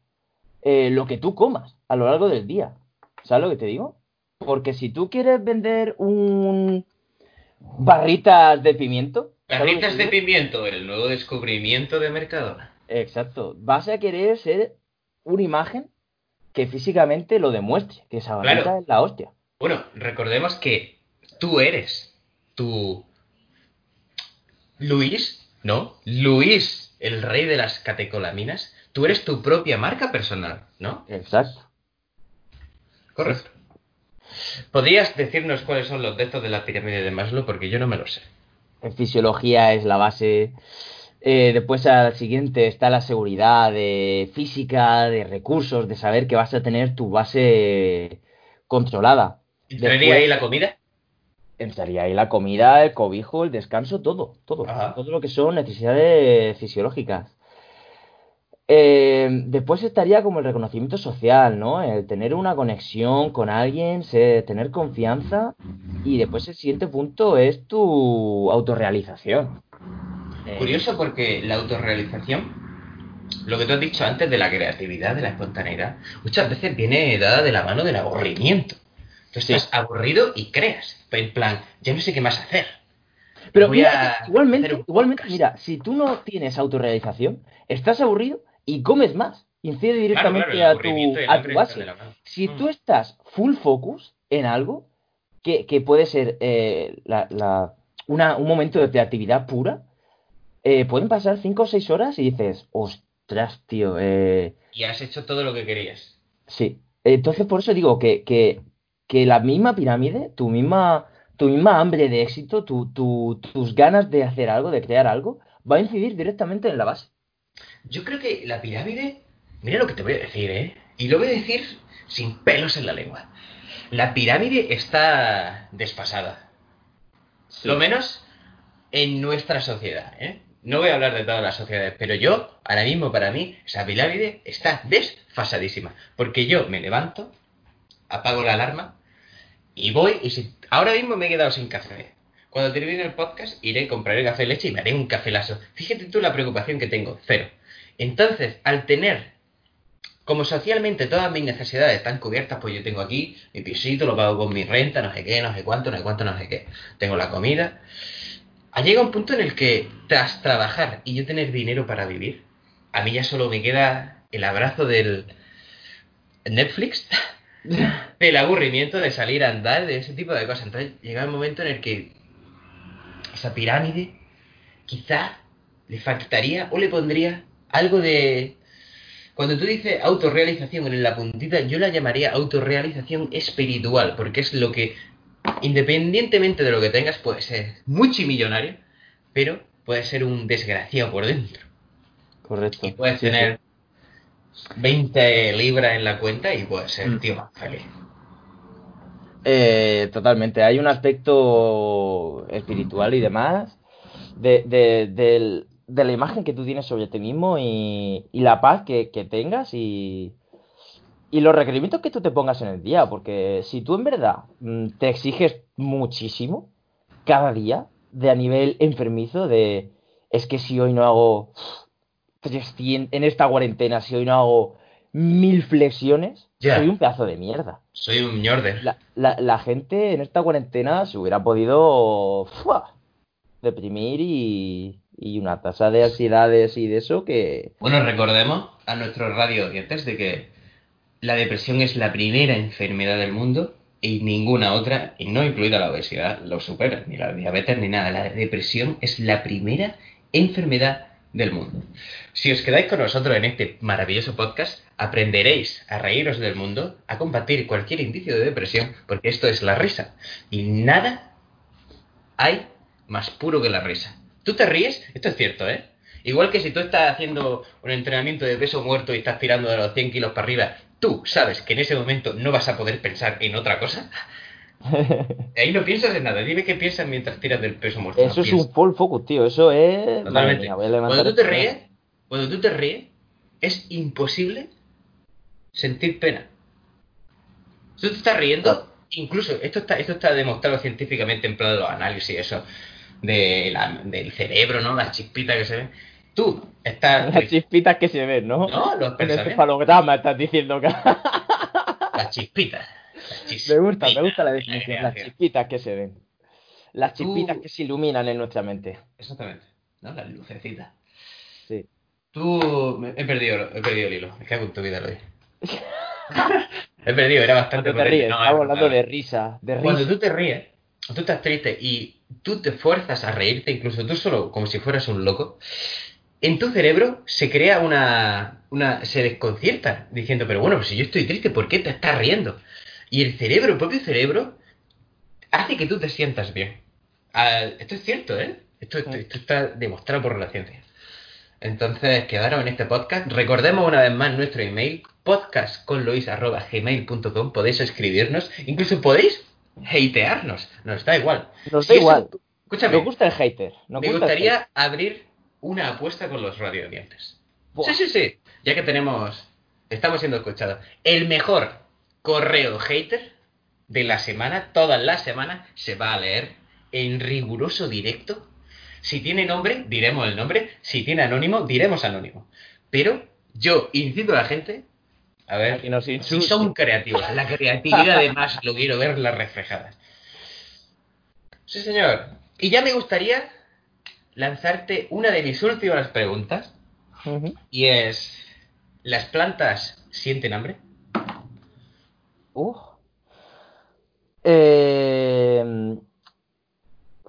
eh, 0.64 0.90
lo 0.90 1.06
que 1.06 1.18
tú 1.18 1.34
comas 1.34 1.76
a 1.88 1.96
lo 1.96 2.06
largo 2.06 2.28
del 2.28 2.46
día. 2.46 2.74
¿Sabes 3.22 3.44
lo 3.44 3.50
que 3.50 3.56
te 3.56 3.66
digo? 3.66 3.96
Porque 4.38 4.74
si 4.74 4.88
tú 4.88 5.08
quieres 5.10 5.42
vender 5.44 5.94
un 5.98 6.84
barritas 7.78 8.62
de 8.62 8.74
pimiento. 8.74 9.32
Barritas 9.48 9.96
de 9.96 10.08
pimiento, 10.08 10.66
el 10.66 10.86
nuevo 10.86 11.08
descubrimiento 11.08 12.00
de 12.00 12.10
Mercadona. 12.10 12.72
Exacto. 12.88 13.54
Vas 13.58 13.88
a 13.88 13.98
querer 13.98 14.38
ser 14.38 14.76
una 15.22 15.42
imagen 15.42 15.90
que 16.52 16.66
físicamente 16.66 17.38
lo 17.38 17.50
demuestre, 17.50 18.04
que 18.10 18.18
esa 18.18 18.36
barrita 18.36 18.78
es 18.78 18.88
la 18.88 19.02
hostia. 19.02 19.30
Bueno, 19.58 19.84
recordemos 19.94 20.54
que 20.56 20.98
tú 21.40 21.60
eres 21.60 22.14
tu 22.54 23.04
Luis, 24.78 25.50
¿no? 25.62 25.96
Luis, 26.04 26.96
el 27.00 27.22
rey 27.22 27.44
de 27.44 27.56
las 27.56 27.80
catecolaminas. 27.80 28.72
Tú 28.94 29.04
eres 29.04 29.24
tu 29.24 29.42
propia 29.42 29.76
marca 29.76 30.12
personal, 30.12 30.66
¿no? 30.78 31.04
Exacto. 31.08 31.62
Correcto. 33.12 33.50
¿Podrías 34.70 35.16
decirnos 35.16 35.62
cuáles 35.62 35.88
son 35.88 36.00
los 36.00 36.16
textos 36.16 36.44
de 36.44 36.48
la 36.48 36.64
pirámide 36.64 37.02
de 37.02 37.10
Maslow? 37.10 37.44
Porque 37.44 37.68
yo 37.68 37.80
no 37.80 37.88
me 37.88 37.96
lo 37.96 38.06
sé. 38.06 38.22
En 38.82 38.92
fisiología 38.92 39.72
es 39.72 39.84
la 39.84 39.96
base. 39.96 40.52
Eh, 41.20 41.50
después 41.52 41.84
al 41.86 42.14
siguiente 42.14 42.68
está 42.68 42.88
la 42.88 43.00
seguridad 43.00 43.72
de 43.72 44.30
física, 44.32 45.10
de 45.10 45.24
recursos, 45.24 45.88
de 45.88 45.96
saber 45.96 46.28
que 46.28 46.36
vas 46.36 46.54
a 46.54 46.62
tener 46.62 46.94
tu 46.94 47.10
base 47.10 48.20
controlada. 48.68 49.40
¿Entraría 49.68 50.14
ahí 50.14 50.28
la 50.28 50.38
comida? 50.38 50.76
Entraría 51.58 52.04
ahí 52.04 52.14
la 52.14 52.28
comida, 52.28 52.84
el 52.84 52.94
cobijo, 52.94 53.42
el 53.42 53.50
descanso, 53.50 54.02
todo, 54.02 54.36
todo. 54.44 54.66
Todo 54.94 55.10
lo 55.10 55.20
que 55.20 55.28
son 55.28 55.56
necesidades 55.56 56.56
fisiológicas. 56.58 57.36
Eh, 58.66 59.28
después 59.46 59.82
estaría 59.82 60.22
como 60.22 60.38
el 60.38 60.46
reconocimiento 60.46 60.96
social, 60.96 61.58
¿no? 61.58 61.82
El 61.82 62.06
tener 62.06 62.34
una 62.34 62.56
conexión 62.56 63.30
con 63.30 63.50
alguien, 63.50 64.02
tener 64.02 64.70
confianza. 64.70 65.54
Y 66.04 66.18
después 66.18 66.48
el 66.48 66.54
siguiente 66.54 66.86
punto 66.86 67.36
es 67.36 67.66
tu 67.66 68.50
autorrealización. 68.50 69.62
Eh, 70.46 70.56
Curioso 70.58 70.96
porque 70.96 71.42
la 71.42 71.56
autorrealización, 71.56 72.52
lo 73.46 73.58
que 73.58 73.66
tú 73.66 73.74
has 73.74 73.80
dicho 73.80 74.04
antes 74.04 74.30
de 74.30 74.38
la 74.38 74.50
creatividad, 74.50 75.14
de 75.14 75.22
la 75.22 75.28
espontaneidad, 75.30 75.96
muchas 76.22 76.48
veces 76.48 76.74
viene 76.76 77.18
dada 77.18 77.42
de 77.42 77.52
la 77.52 77.64
mano 77.64 77.84
del 77.84 77.96
aburrimiento. 77.96 78.76
Tú 79.32 79.40
estás 79.40 79.68
aburrido 79.72 80.32
y 80.34 80.50
creas. 80.52 81.04
En 81.10 81.32
plan, 81.32 81.60
ya 81.82 81.92
no 81.92 82.00
sé 82.00 82.14
qué 82.14 82.20
más 82.20 82.38
hacer. 82.40 82.66
Pero 83.52 83.70
igualmente, 84.26 84.84
igualmente, 84.86 85.24
mira, 85.28 85.56
si 85.58 85.76
tú 85.76 85.92
no 85.92 86.18
tienes 86.20 86.58
autorrealización, 86.58 87.40
estás 87.68 88.00
aburrido 88.00 88.40
y 88.66 88.82
comes 88.82 89.14
más. 89.14 89.46
Incide 89.62 89.94
directamente 89.94 90.62
a, 90.62 90.74
tu, 90.74 90.88
a 91.28 91.42
tu 91.42 91.54
base. 91.54 91.86
Si 92.24 92.48
tú 92.48 92.66
mm. 92.66 92.68
estás 92.68 93.18
full 93.24 93.54
focus 93.54 94.14
en 94.28 94.44
algo, 94.44 94.86
que, 95.42 95.82
puede 95.84 96.06
ser 96.06 96.36
eh, 96.40 97.02
un 98.06 98.46
momento 98.46 98.80
de 98.80 98.90
creatividad 98.90 99.46
pura, 99.46 99.82
eh, 100.62 100.86
pueden 100.86 101.08
pasar 101.08 101.38
5 101.38 101.62
o 101.62 101.66
6 101.66 101.90
horas 101.90 102.18
y 102.18 102.30
dices, 102.30 102.66
ostras, 102.72 103.62
tío. 103.66 103.96
Eh... 103.98 104.54
Y 104.72 104.84
has 104.84 105.00
hecho 105.02 105.24
todo 105.26 105.44
lo 105.44 105.52
que 105.52 105.66
querías. 105.66 106.18
Sí. 106.46 106.80
Entonces, 107.04 107.46
por 107.46 107.60
eso 107.60 107.74
digo 107.74 107.98
que, 107.98 108.24
que, 108.24 108.62
que 109.06 109.26
la 109.26 109.40
misma 109.40 109.74
pirámide, 109.74 110.30
tu 110.34 110.48
misma, 110.48 111.06
tu 111.36 111.48
misma 111.48 111.80
hambre 111.80 112.08
de 112.08 112.22
éxito, 112.22 112.64
tu, 112.64 112.90
tus 112.92 113.74
ganas 113.74 114.10
de 114.10 114.24
hacer 114.24 114.48
algo, 114.48 114.70
de 114.70 114.80
crear 114.80 115.06
algo, 115.06 115.40
va 115.70 115.76
a 115.76 115.80
incidir 115.80 116.16
directamente 116.16 116.68
en 116.68 116.78
la 116.78 116.86
base. 116.86 117.08
Yo 117.84 118.04
creo 118.04 118.18
que 118.18 118.42
la 118.46 118.60
pirámide, 118.60 119.22
mira 119.62 119.78
lo 119.78 119.86
que 119.86 119.94
te 119.94 120.02
voy 120.02 120.14
a 120.14 120.18
decir, 120.18 120.50
¿eh? 120.50 120.76
Y 120.96 121.08
lo 121.08 121.18
voy 121.18 121.28
a 121.28 121.30
decir 121.30 121.78
sin 122.06 122.38
pelos 122.38 122.76
en 122.76 122.86
la 122.86 122.92
lengua. 122.92 123.30
La 123.90 124.14
pirámide 124.14 124.72
está 124.74 125.68
desfasada. 125.72 126.50
Lo 127.62 127.76
menos 127.76 128.24
en 128.90 129.20
nuestra 129.20 129.60
sociedad, 129.60 130.14
¿eh? 130.18 130.40
No 130.62 130.78
voy 130.78 130.88
a 130.88 130.94
hablar 130.94 131.14
de 131.14 131.24
todas 131.24 131.42
las 131.42 131.56
sociedades, 131.56 131.94
pero 131.98 132.14
yo, 132.14 132.58
ahora 132.64 132.84
mismo 132.84 133.12
para 133.12 133.30
mí, 133.30 133.58
esa 133.66 133.84
pirámide 133.84 134.40
está 134.46 134.80
desfasadísima. 134.84 135.94
Porque 136.16 136.46
yo 136.46 136.66
me 136.68 136.80
levanto, 136.80 137.30
apago 138.08 138.42
la 138.42 138.54
alarma 138.54 138.96
y 139.74 139.90
voy 139.90 140.20
y 140.22 140.30
si 140.30 140.54
ahora 140.70 140.94
mismo 140.94 141.16
me 141.16 141.26
he 141.26 141.28
quedado 141.28 141.50
sin 141.50 141.68
café. 141.68 142.12
Cuando 142.48 142.72
termine 142.72 143.02
el 143.02 143.14
podcast, 143.14 143.62
iré, 143.62 143.88
compraré 143.88 144.24
café 144.24 144.46
leche 144.46 144.68
y 144.68 144.70
me 144.70 144.80
haré 144.80 144.94
un 144.94 145.06
café 145.06 145.30
lazo. 145.30 145.60
Fíjate 145.74 146.06
tú 146.06 146.20
la 146.20 146.32
preocupación 146.32 146.78
que 146.78 146.86
tengo, 146.86 147.18
cero. 147.26 147.48
Entonces, 147.98 148.56
al 148.64 148.86
tener 148.86 149.34
como 150.24 150.44
socialmente 150.44 151.06
todas 151.06 151.30
mis 151.30 151.44
necesidades 151.44 151.96
están 151.96 152.18
cubiertas, 152.18 152.58
pues 152.60 152.74
yo 152.74 152.82
tengo 152.82 153.00
aquí 153.00 153.36
mi 153.52 153.60
pisito, 153.60 154.06
lo 154.06 154.16
pago 154.16 154.38
con 154.38 154.54
mi 154.54 154.64
renta, 154.64 155.02
no 155.02 155.12
sé 155.12 155.22
qué, 155.22 155.42
no 155.42 155.54
sé 155.54 155.64
cuánto, 155.64 155.90
no 155.90 155.98
sé 155.98 156.02
cuánto, 156.02 156.24
no 156.24 156.38
sé 156.38 156.48
qué. 156.48 156.66
Tengo 156.98 157.16
la 157.16 157.30
comida. 157.30 157.82
Ha 158.72 158.80
llegado 158.82 159.06
un 159.06 159.12
punto 159.12 159.34
en 159.34 159.40
el 159.40 159.54
que, 159.54 159.88
tras 160.08 160.42
trabajar 160.42 161.02
y 161.04 161.14
yo 161.14 161.26
tener 161.26 161.52
dinero 161.52 161.86
para 161.86 162.06
vivir, 162.06 162.42
a 162.92 163.02
mí 163.02 163.12
ya 163.12 163.22
solo 163.22 163.50
me 163.50 163.62
queda 163.62 164.24
el 164.32 164.44
abrazo 164.44 164.86
del 164.86 165.26
Netflix, 166.44 167.06
del 168.18 168.36
aburrimiento 168.36 168.98
de 168.98 169.10
salir 169.10 169.44
a 169.44 169.50
andar, 169.50 169.86
de 169.86 169.98
ese 169.98 170.14
tipo 170.14 170.32
de 170.32 170.46
cosas. 170.46 170.66
Entonces 170.66 170.92
llega 171.02 171.22
el 171.22 171.30
momento 171.30 171.62
en 171.62 171.68
el 171.68 171.80
que 171.80 172.12
esa 173.34 173.54
pirámide, 173.54 174.14
quizá 174.86 175.38
le 175.88 176.00
faltaría 176.00 176.68
o 176.70 176.78
le 176.78 176.88
pondría 176.88 177.44
algo 177.74 177.98
de... 178.00 178.56
Cuando 179.34 179.58
tú 179.58 179.64
dices 179.64 180.00
autorrealización 180.02 180.86
en 180.86 181.02
la 181.02 181.16
puntita, 181.16 181.60
yo 181.60 181.78
la 181.80 181.88
llamaría 181.88 182.30
autorrealización 182.30 183.28
espiritual, 183.32 184.14
porque 184.16 184.40
es 184.40 184.54
lo 184.54 184.70
que, 184.70 184.94
independientemente 185.60 186.62
de 186.62 186.70
lo 186.70 186.80
que 186.80 186.90
tengas, 186.90 187.18
puede 187.18 187.42
ser 187.42 187.74
multimillonario, 187.86 188.76
pero 189.32 189.60
puede 189.84 190.04
ser 190.04 190.22
un 190.22 190.46
desgraciado 190.46 191.10
por 191.10 191.26
dentro. 191.26 191.62
Correcto. 192.42 192.86
Y 192.86 192.92
puedes 192.92 193.18
tener 193.18 193.58
20 194.76 195.52
libras 195.54 195.96
en 195.96 196.04
la 196.04 196.20
cuenta 196.20 196.54
y 196.54 196.64
puedes 196.64 196.92
ser 196.92 197.10
mm. 197.10 197.18
tío 197.18 197.34
más 197.34 197.50
feliz. 197.54 197.82
Eh, 199.44 200.10
totalmente. 200.12 200.62
Hay 200.62 200.78
un 200.78 200.86
aspecto 200.86 202.46
espiritual 202.48 203.14
y 203.14 203.20
demás 203.20 203.76
de, 204.36 205.64
la 205.86 206.12
imagen 206.12 206.44
que 206.44 206.52
tú 206.52 206.64
tienes 206.64 206.86
sobre 206.86 207.06
ti 207.06 207.18
mismo 207.18 207.58
y, 207.58 208.26
la 208.32 208.60
paz 208.60 208.82
que, 208.82 209.06
tengas 209.30 209.74
y, 209.74 210.32
y, 211.30 211.40
los 211.40 211.54
requerimientos 211.54 212.00
que 212.00 212.10
tú 212.10 212.20
te 212.20 212.30
pongas 212.30 212.62
en 212.62 212.68
el 212.68 212.82
día. 212.82 213.08
Porque 213.08 213.60
si 213.64 213.82
tú 213.82 213.94
en 213.94 214.04
verdad 214.04 214.44
mm, 214.60 214.88
te 214.98 215.08
exiges 215.08 215.60
muchísimo 215.76 216.68
cada 217.24 217.52
día 217.52 217.86
de 218.12 218.30
a 218.30 218.34
nivel 218.34 218.76
enfermizo 218.78 219.48
de 219.48 219.90
es 220.30 220.46
que 220.46 220.58
si 220.58 220.80
hoy 220.80 220.92
no 220.92 221.04
hago 221.04 221.52
300 222.40 223.08
en 223.12 223.24
esta 223.24 223.48
cuarentena, 223.48 224.00
si 224.00 224.16
hoy 224.16 224.24
no 224.24 224.32
hago 224.32 224.76
mil 225.12 225.62
flexiones, 225.62 226.48
soy 226.58 226.88
un 226.88 226.98
pedazo 226.98 227.24
de 227.24 227.36
mierda. 227.36 227.80
Soy 227.92 228.20
un 228.20 228.42
ñorde. 228.42 228.80
La, 229.14 229.58
gente 229.58 230.12
en 230.12 230.20
esta 230.20 230.42
cuarentena 230.42 231.06
se 231.06 231.18
hubiera 231.18 231.44
podido 231.44 232.46
deprimir 233.62 234.20
y, 234.20 234.98
y 235.18 235.38
una 235.38 235.62
tasa 235.62 235.90
de 235.90 236.04
ansiedades 236.04 236.76
y 236.76 236.86
de 236.86 236.98
eso 236.98 237.24
que... 237.24 237.72
Bueno, 237.80 238.02
recordemos 238.04 238.70
a 238.86 238.96
nuestros 238.96 239.34
radio 239.34 239.66
oyentes 239.66 240.04
de 240.04 240.16
que 240.16 240.48
la 241.20 241.36
depresión 241.36 241.80
es 241.80 241.96
la 241.96 242.12
primera 242.12 242.56
enfermedad 242.56 243.18
del 243.18 243.32
mundo 243.32 243.74
y 244.00 244.20
ninguna 244.20 244.74
otra, 244.74 245.14
y 245.18 245.30
no 245.30 245.42
incluida 245.42 245.78
la 245.78 245.90
obesidad, 245.90 246.40
lo 246.44 246.60
supera, 246.60 247.04
ni 247.06 247.16
la 247.16 247.32
diabetes 247.32 247.78
ni 247.78 247.88
nada. 247.88 248.10
La 248.10 248.28
depresión 248.28 248.98
es 249.00 249.18
la 249.18 249.42
primera 249.42 249.96
enfermedad 250.32 251.06
del 251.32 251.52
mundo. 251.52 251.82
Si 252.34 252.52
os 252.52 252.60
quedáis 252.60 252.86
con 252.86 252.98
nosotros 252.98 253.34
en 253.36 253.46
este 253.46 253.78
maravilloso 253.80 254.36
podcast, 254.36 254.84
aprenderéis 254.98 255.86
a 255.88 255.98
reíros 255.98 256.38
del 256.38 256.54
mundo, 256.54 256.98
a 257.06 257.16
combatir 257.16 257.66
cualquier 257.66 258.00
indicio 258.00 258.38
de 258.38 258.44
depresión, 258.44 258.92
porque 259.06 259.30
esto 259.30 259.48
es 259.48 259.62
la 259.62 259.74
risa. 259.74 260.14
Y 260.50 260.64
nada 260.64 261.32
hay 262.36 262.66
más 263.08 263.30
puro 263.30 263.62
que 263.62 263.70
la 263.70 263.80
risa. 263.80 264.20
Tú 264.44 264.54
te 264.54 264.66
ríes, 264.66 265.02
esto 265.14 265.28
es 265.28 265.36
cierto, 265.36 265.68
¿eh? 265.68 265.84
Igual 266.22 266.50
que 266.50 266.60
si 266.60 266.70
tú 266.70 266.80
estás 266.80 267.12
haciendo 267.12 267.64
un 267.82 267.90
entrenamiento 267.90 268.44
de 268.44 268.56
peso 268.56 268.82
muerto 268.82 269.14
y 269.14 269.18
estás 269.18 269.38
tirando 269.38 269.68
de 269.68 269.76
los 269.76 269.92
100 269.92 270.10
kilos 270.10 270.32
para 270.32 270.44
arriba, 270.44 270.76
tú 270.98 271.22
sabes 271.26 271.60
que 271.60 271.74
en 271.74 271.80
ese 271.80 271.94
momento 271.94 272.32
no 272.32 272.50
vas 272.50 272.68
a 272.68 272.78
poder 272.78 273.00
pensar 273.02 273.36
en 273.40 273.54
otra 273.56 273.78
cosa. 273.78 274.10
Ahí 275.56 275.72
no 275.72 275.84
piensas 275.84 276.14
en 276.14 276.24
nada. 276.24 276.42
Dime 276.42 276.64
qué 276.64 276.76
piensas 276.76 277.06
mientras 277.06 277.40
tiras 277.40 277.60
del 277.60 277.74
peso 277.74 278.00
muerto. 278.00 278.22
Eso 278.22 278.40
es 278.40 278.52
un 278.52 278.70
full 278.70 278.94
focus, 278.94 279.26
tío. 279.26 279.44
Eso 279.44 279.70
es. 279.70 280.24
Totalmente. 280.24 280.66
cuando 280.66 281.24
tú 281.24 281.34
te 281.34 281.42
ríes, 281.42 281.76
cuando 282.28 282.48
tú 282.48 282.60
te 282.60 282.70
ríes, 282.70 283.04
es 283.60 283.86
imposible 283.90 284.68
sentir 285.72 286.18
pena. 286.20 286.46
Tú 288.00 288.08
te 288.08 288.16
estás 288.16 288.38
riendo, 288.38 288.88
incluso 289.10 289.58
esto 289.62 289.80
está, 289.80 289.98
esto 289.98 290.12
está 290.12 290.34
demostrado 290.34 290.78
científicamente 290.78 291.46
en 291.46 291.56
plan 291.56 291.72
de 291.72 291.80
los 291.80 291.88
análisis, 291.88 292.38
eso 292.38 292.64
de 293.26 293.70
la, 293.72 294.02
del 294.04 294.32
cerebro, 294.32 294.80
¿no? 294.80 294.94
Las 294.94 295.12
chispitas 295.12 295.56
que 295.56 295.64
se 295.64 295.76
ven. 295.76 295.90
Tú 296.34 296.68
estás. 296.82 297.32
Las 297.34 297.48
chispitas 297.48 297.96
que 297.96 298.08
se 298.08 298.26
ven, 298.26 298.48
¿no? 298.48 298.68
No, 298.68 298.96
los 298.96 299.14
pensamientos. 299.14 300.14
estás 300.16 300.36
diciendo 300.36 300.80
que. 300.80 300.88
Las 302.14 302.30
chispitas. 302.30 302.88
Me 303.68 303.78
gusta, 303.78 304.06
me 304.14 304.22
gusta 304.22 304.44
la 304.44 304.52
definición. 304.52 305.02
Las 305.02 305.14
chispitas 305.14 305.66
que 305.66 305.78
se 305.78 305.94
ven. 305.96 306.18
Las 306.92 307.14
chispitas 307.14 307.58
que 307.58 307.68
se 307.68 307.82
iluminan 307.82 308.28
en 308.28 308.38
nuestra 308.38 308.62
mente. 308.62 308.98
Exactamente. 309.18 309.64
¿No? 310.00 310.12
Las 310.12 310.30
lucecitas. 310.30 310.92
Sí. 311.66 311.86
Tú. 312.30 313.04
He 313.16 313.24
perdido, 313.24 313.68
he 313.74 313.82
perdido 313.82 314.08
el 314.08 314.14
hilo. 314.14 314.36
Me 314.38 314.44
cago 314.46 314.64
en 314.64 314.72
tu 314.72 314.80
vida, 314.80 315.02
hoy. 315.04 315.18
he 317.04 317.12
perdido, 317.14 317.42
era 317.42 317.54
bastante. 317.54 317.92
Cuando 317.92 318.04
te 318.04 318.10
ríes, 318.10 318.30
estamos 318.30 318.60
hablando 318.60 318.88
de 318.88 319.02
risa, 319.02 319.58
de 319.60 319.74
risa. 319.74 319.82
Cuando 319.82 320.06
tú 320.06 320.18
te 320.18 320.28
ríes, 320.32 320.64
tú 321.12 321.20
estás 321.20 321.42
triste 321.42 321.76
y 321.78 322.16
tú 322.42 322.62
te 322.62 322.72
fuerzas 322.72 323.24
a 323.24 323.32
reírte, 323.32 323.72
incluso 323.72 324.06
tú 324.06 324.16
solo, 324.16 324.50
como 324.50 324.66
si 324.66 324.78
fueras 324.78 325.08
un 325.08 325.22
loco, 325.24 325.58
en 326.40 326.58
tu 326.58 326.70
cerebro 326.70 327.22
se 327.26 327.50
crea 327.50 327.80
una, 327.80 328.62
una 328.70 329.04
se 329.04 329.22
desconcierta 329.22 330.08
diciendo, 330.10 330.46
pero 330.46 330.60
bueno, 330.60 330.76
pues 330.76 330.88
si 330.88 330.96
yo 330.96 331.04
estoy 331.04 331.24
triste, 331.24 331.50
¿por 331.50 331.68
qué 331.68 331.80
te 331.80 331.90
estás 331.90 332.16
riendo? 332.18 332.58
Y 333.10 333.22
el 333.22 333.36
cerebro, 333.38 333.72
el 333.72 333.78
propio 333.78 334.00
cerebro, 334.00 334.56
hace 335.50 335.76
que 335.76 335.86
tú 335.86 335.98
te 335.98 336.08
sientas 336.08 336.54
bien. 336.54 336.80
Ah, 337.32 337.64
esto 337.78 337.94
es 337.94 338.02
cierto, 338.02 338.38
¿eh? 338.38 338.60
Esto, 338.80 338.98
esto, 338.98 339.38
está 339.38 339.68
demostrado 339.68 340.22
por 340.22 340.38
la 340.38 340.50
ciencia. 340.50 340.82
Entonces, 341.60 342.24
quedaron 342.26 342.60
en 342.62 342.68
este 342.68 342.84
podcast. 342.84 343.32
Recordemos 343.32 343.88
una 343.88 344.02
vez 344.02 344.12
más 344.12 344.36
nuestro 344.36 344.62
email, 344.62 345.02
podcastconlois.gmail.com. 345.22 347.52
Podéis 347.52 347.80
escribirnos, 347.80 348.50
incluso 348.66 349.00
podéis 349.00 349.42
hatearnos, 349.82 350.68
nos 350.84 351.04
da 351.04 351.16
igual. 351.16 351.48
Nos 351.70 351.86
da 351.88 351.94
igual. 351.94 352.28
escúchame. 352.64 352.96
Nos 352.96 353.04
gusta 353.04 353.26
el 353.26 353.32
hater. 353.32 353.72
me 353.88 354.12
gustaría 354.12 354.68
abrir 354.74 355.26
una 355.60 355.88
apuesta 355.88 356.28
con 356.28 356.42
los 356.42 356.58
radiodientes. 356.58 357.40
Sí, 357.82 357.94
sí, 357.94 358.08
sí. 358.08 358.38
Ya 358.64 358.74
que 358.74 358.82
tenemos. 358.82 359.48
Estamos 359.90 360.20
siendo 360.20 360.36
escuchados. 360.36 360.78
El 361.02 361.28
mejor 361.28 361.72
correo 362.22 362.78
hater 362.78 363.32
de 363.88 364.04
la 364.04 364.18
semana, 364.18 364.72
toda 364.72 364.98
la 364.98 365.18
semana, 365.18 365.68
se 365.74 365.94
va 365.94 366.14
a 366.14 366.20
leer 366.20 366.52
en 366.92 367.20
riguroso 367.20 367.88
directo. 367.88 368.48
Si 369.00 369.20
tiene 369.20 369.44
nombre, 369.44 369.84
diremos 369.88 370.26
el 370.26 370.36
nombre. 370.36 370.70
Si 370.80 371.02
tiene 371.04 371.22
anónimo, 371.22 371.62
diremos 371.62 372.04
anónimo. 372.04 372.48
Pero 372.90 373.26
yo 373.52 373.90
incito 373.92 374.32
a 374.32 374.36
la 374.36 374.44
gente 374.44 374.84
a 375.46 375.56
ver, 375.58 376.02
si 376.02 376.40
son 376.40 376.72
creativos. 376.72 377.22
La 377.34 377.46
creatividad 377.46 378.18
además 378.18 378.58
lo 378.62 378.74
quiero 378.74 378.96
las 378.96 379.34
reflejadas. 379.34 379.96
Sí, 381.66 381.80
señor. 381.80 382.26
Y 382.58 382.70
ya 382.70 382.82
me 382.82 382.92
gustaría 382.92 383.50
lanzarte 384.34 385.06
una 385.10 385.30
de 385.30 385.42
mis 385.42 385.62
últimas 385.62 386.08
preguntas. 386.08 386.74
Y 387.70 387.86
es, 387.86 388.38
¿las 389.02 389.26
plantas 389.26 390.04
sienten 390.10 390.52
hambre? 390.52 390.76
Uh. 392.52 392.76
Eh, 394.42 395.96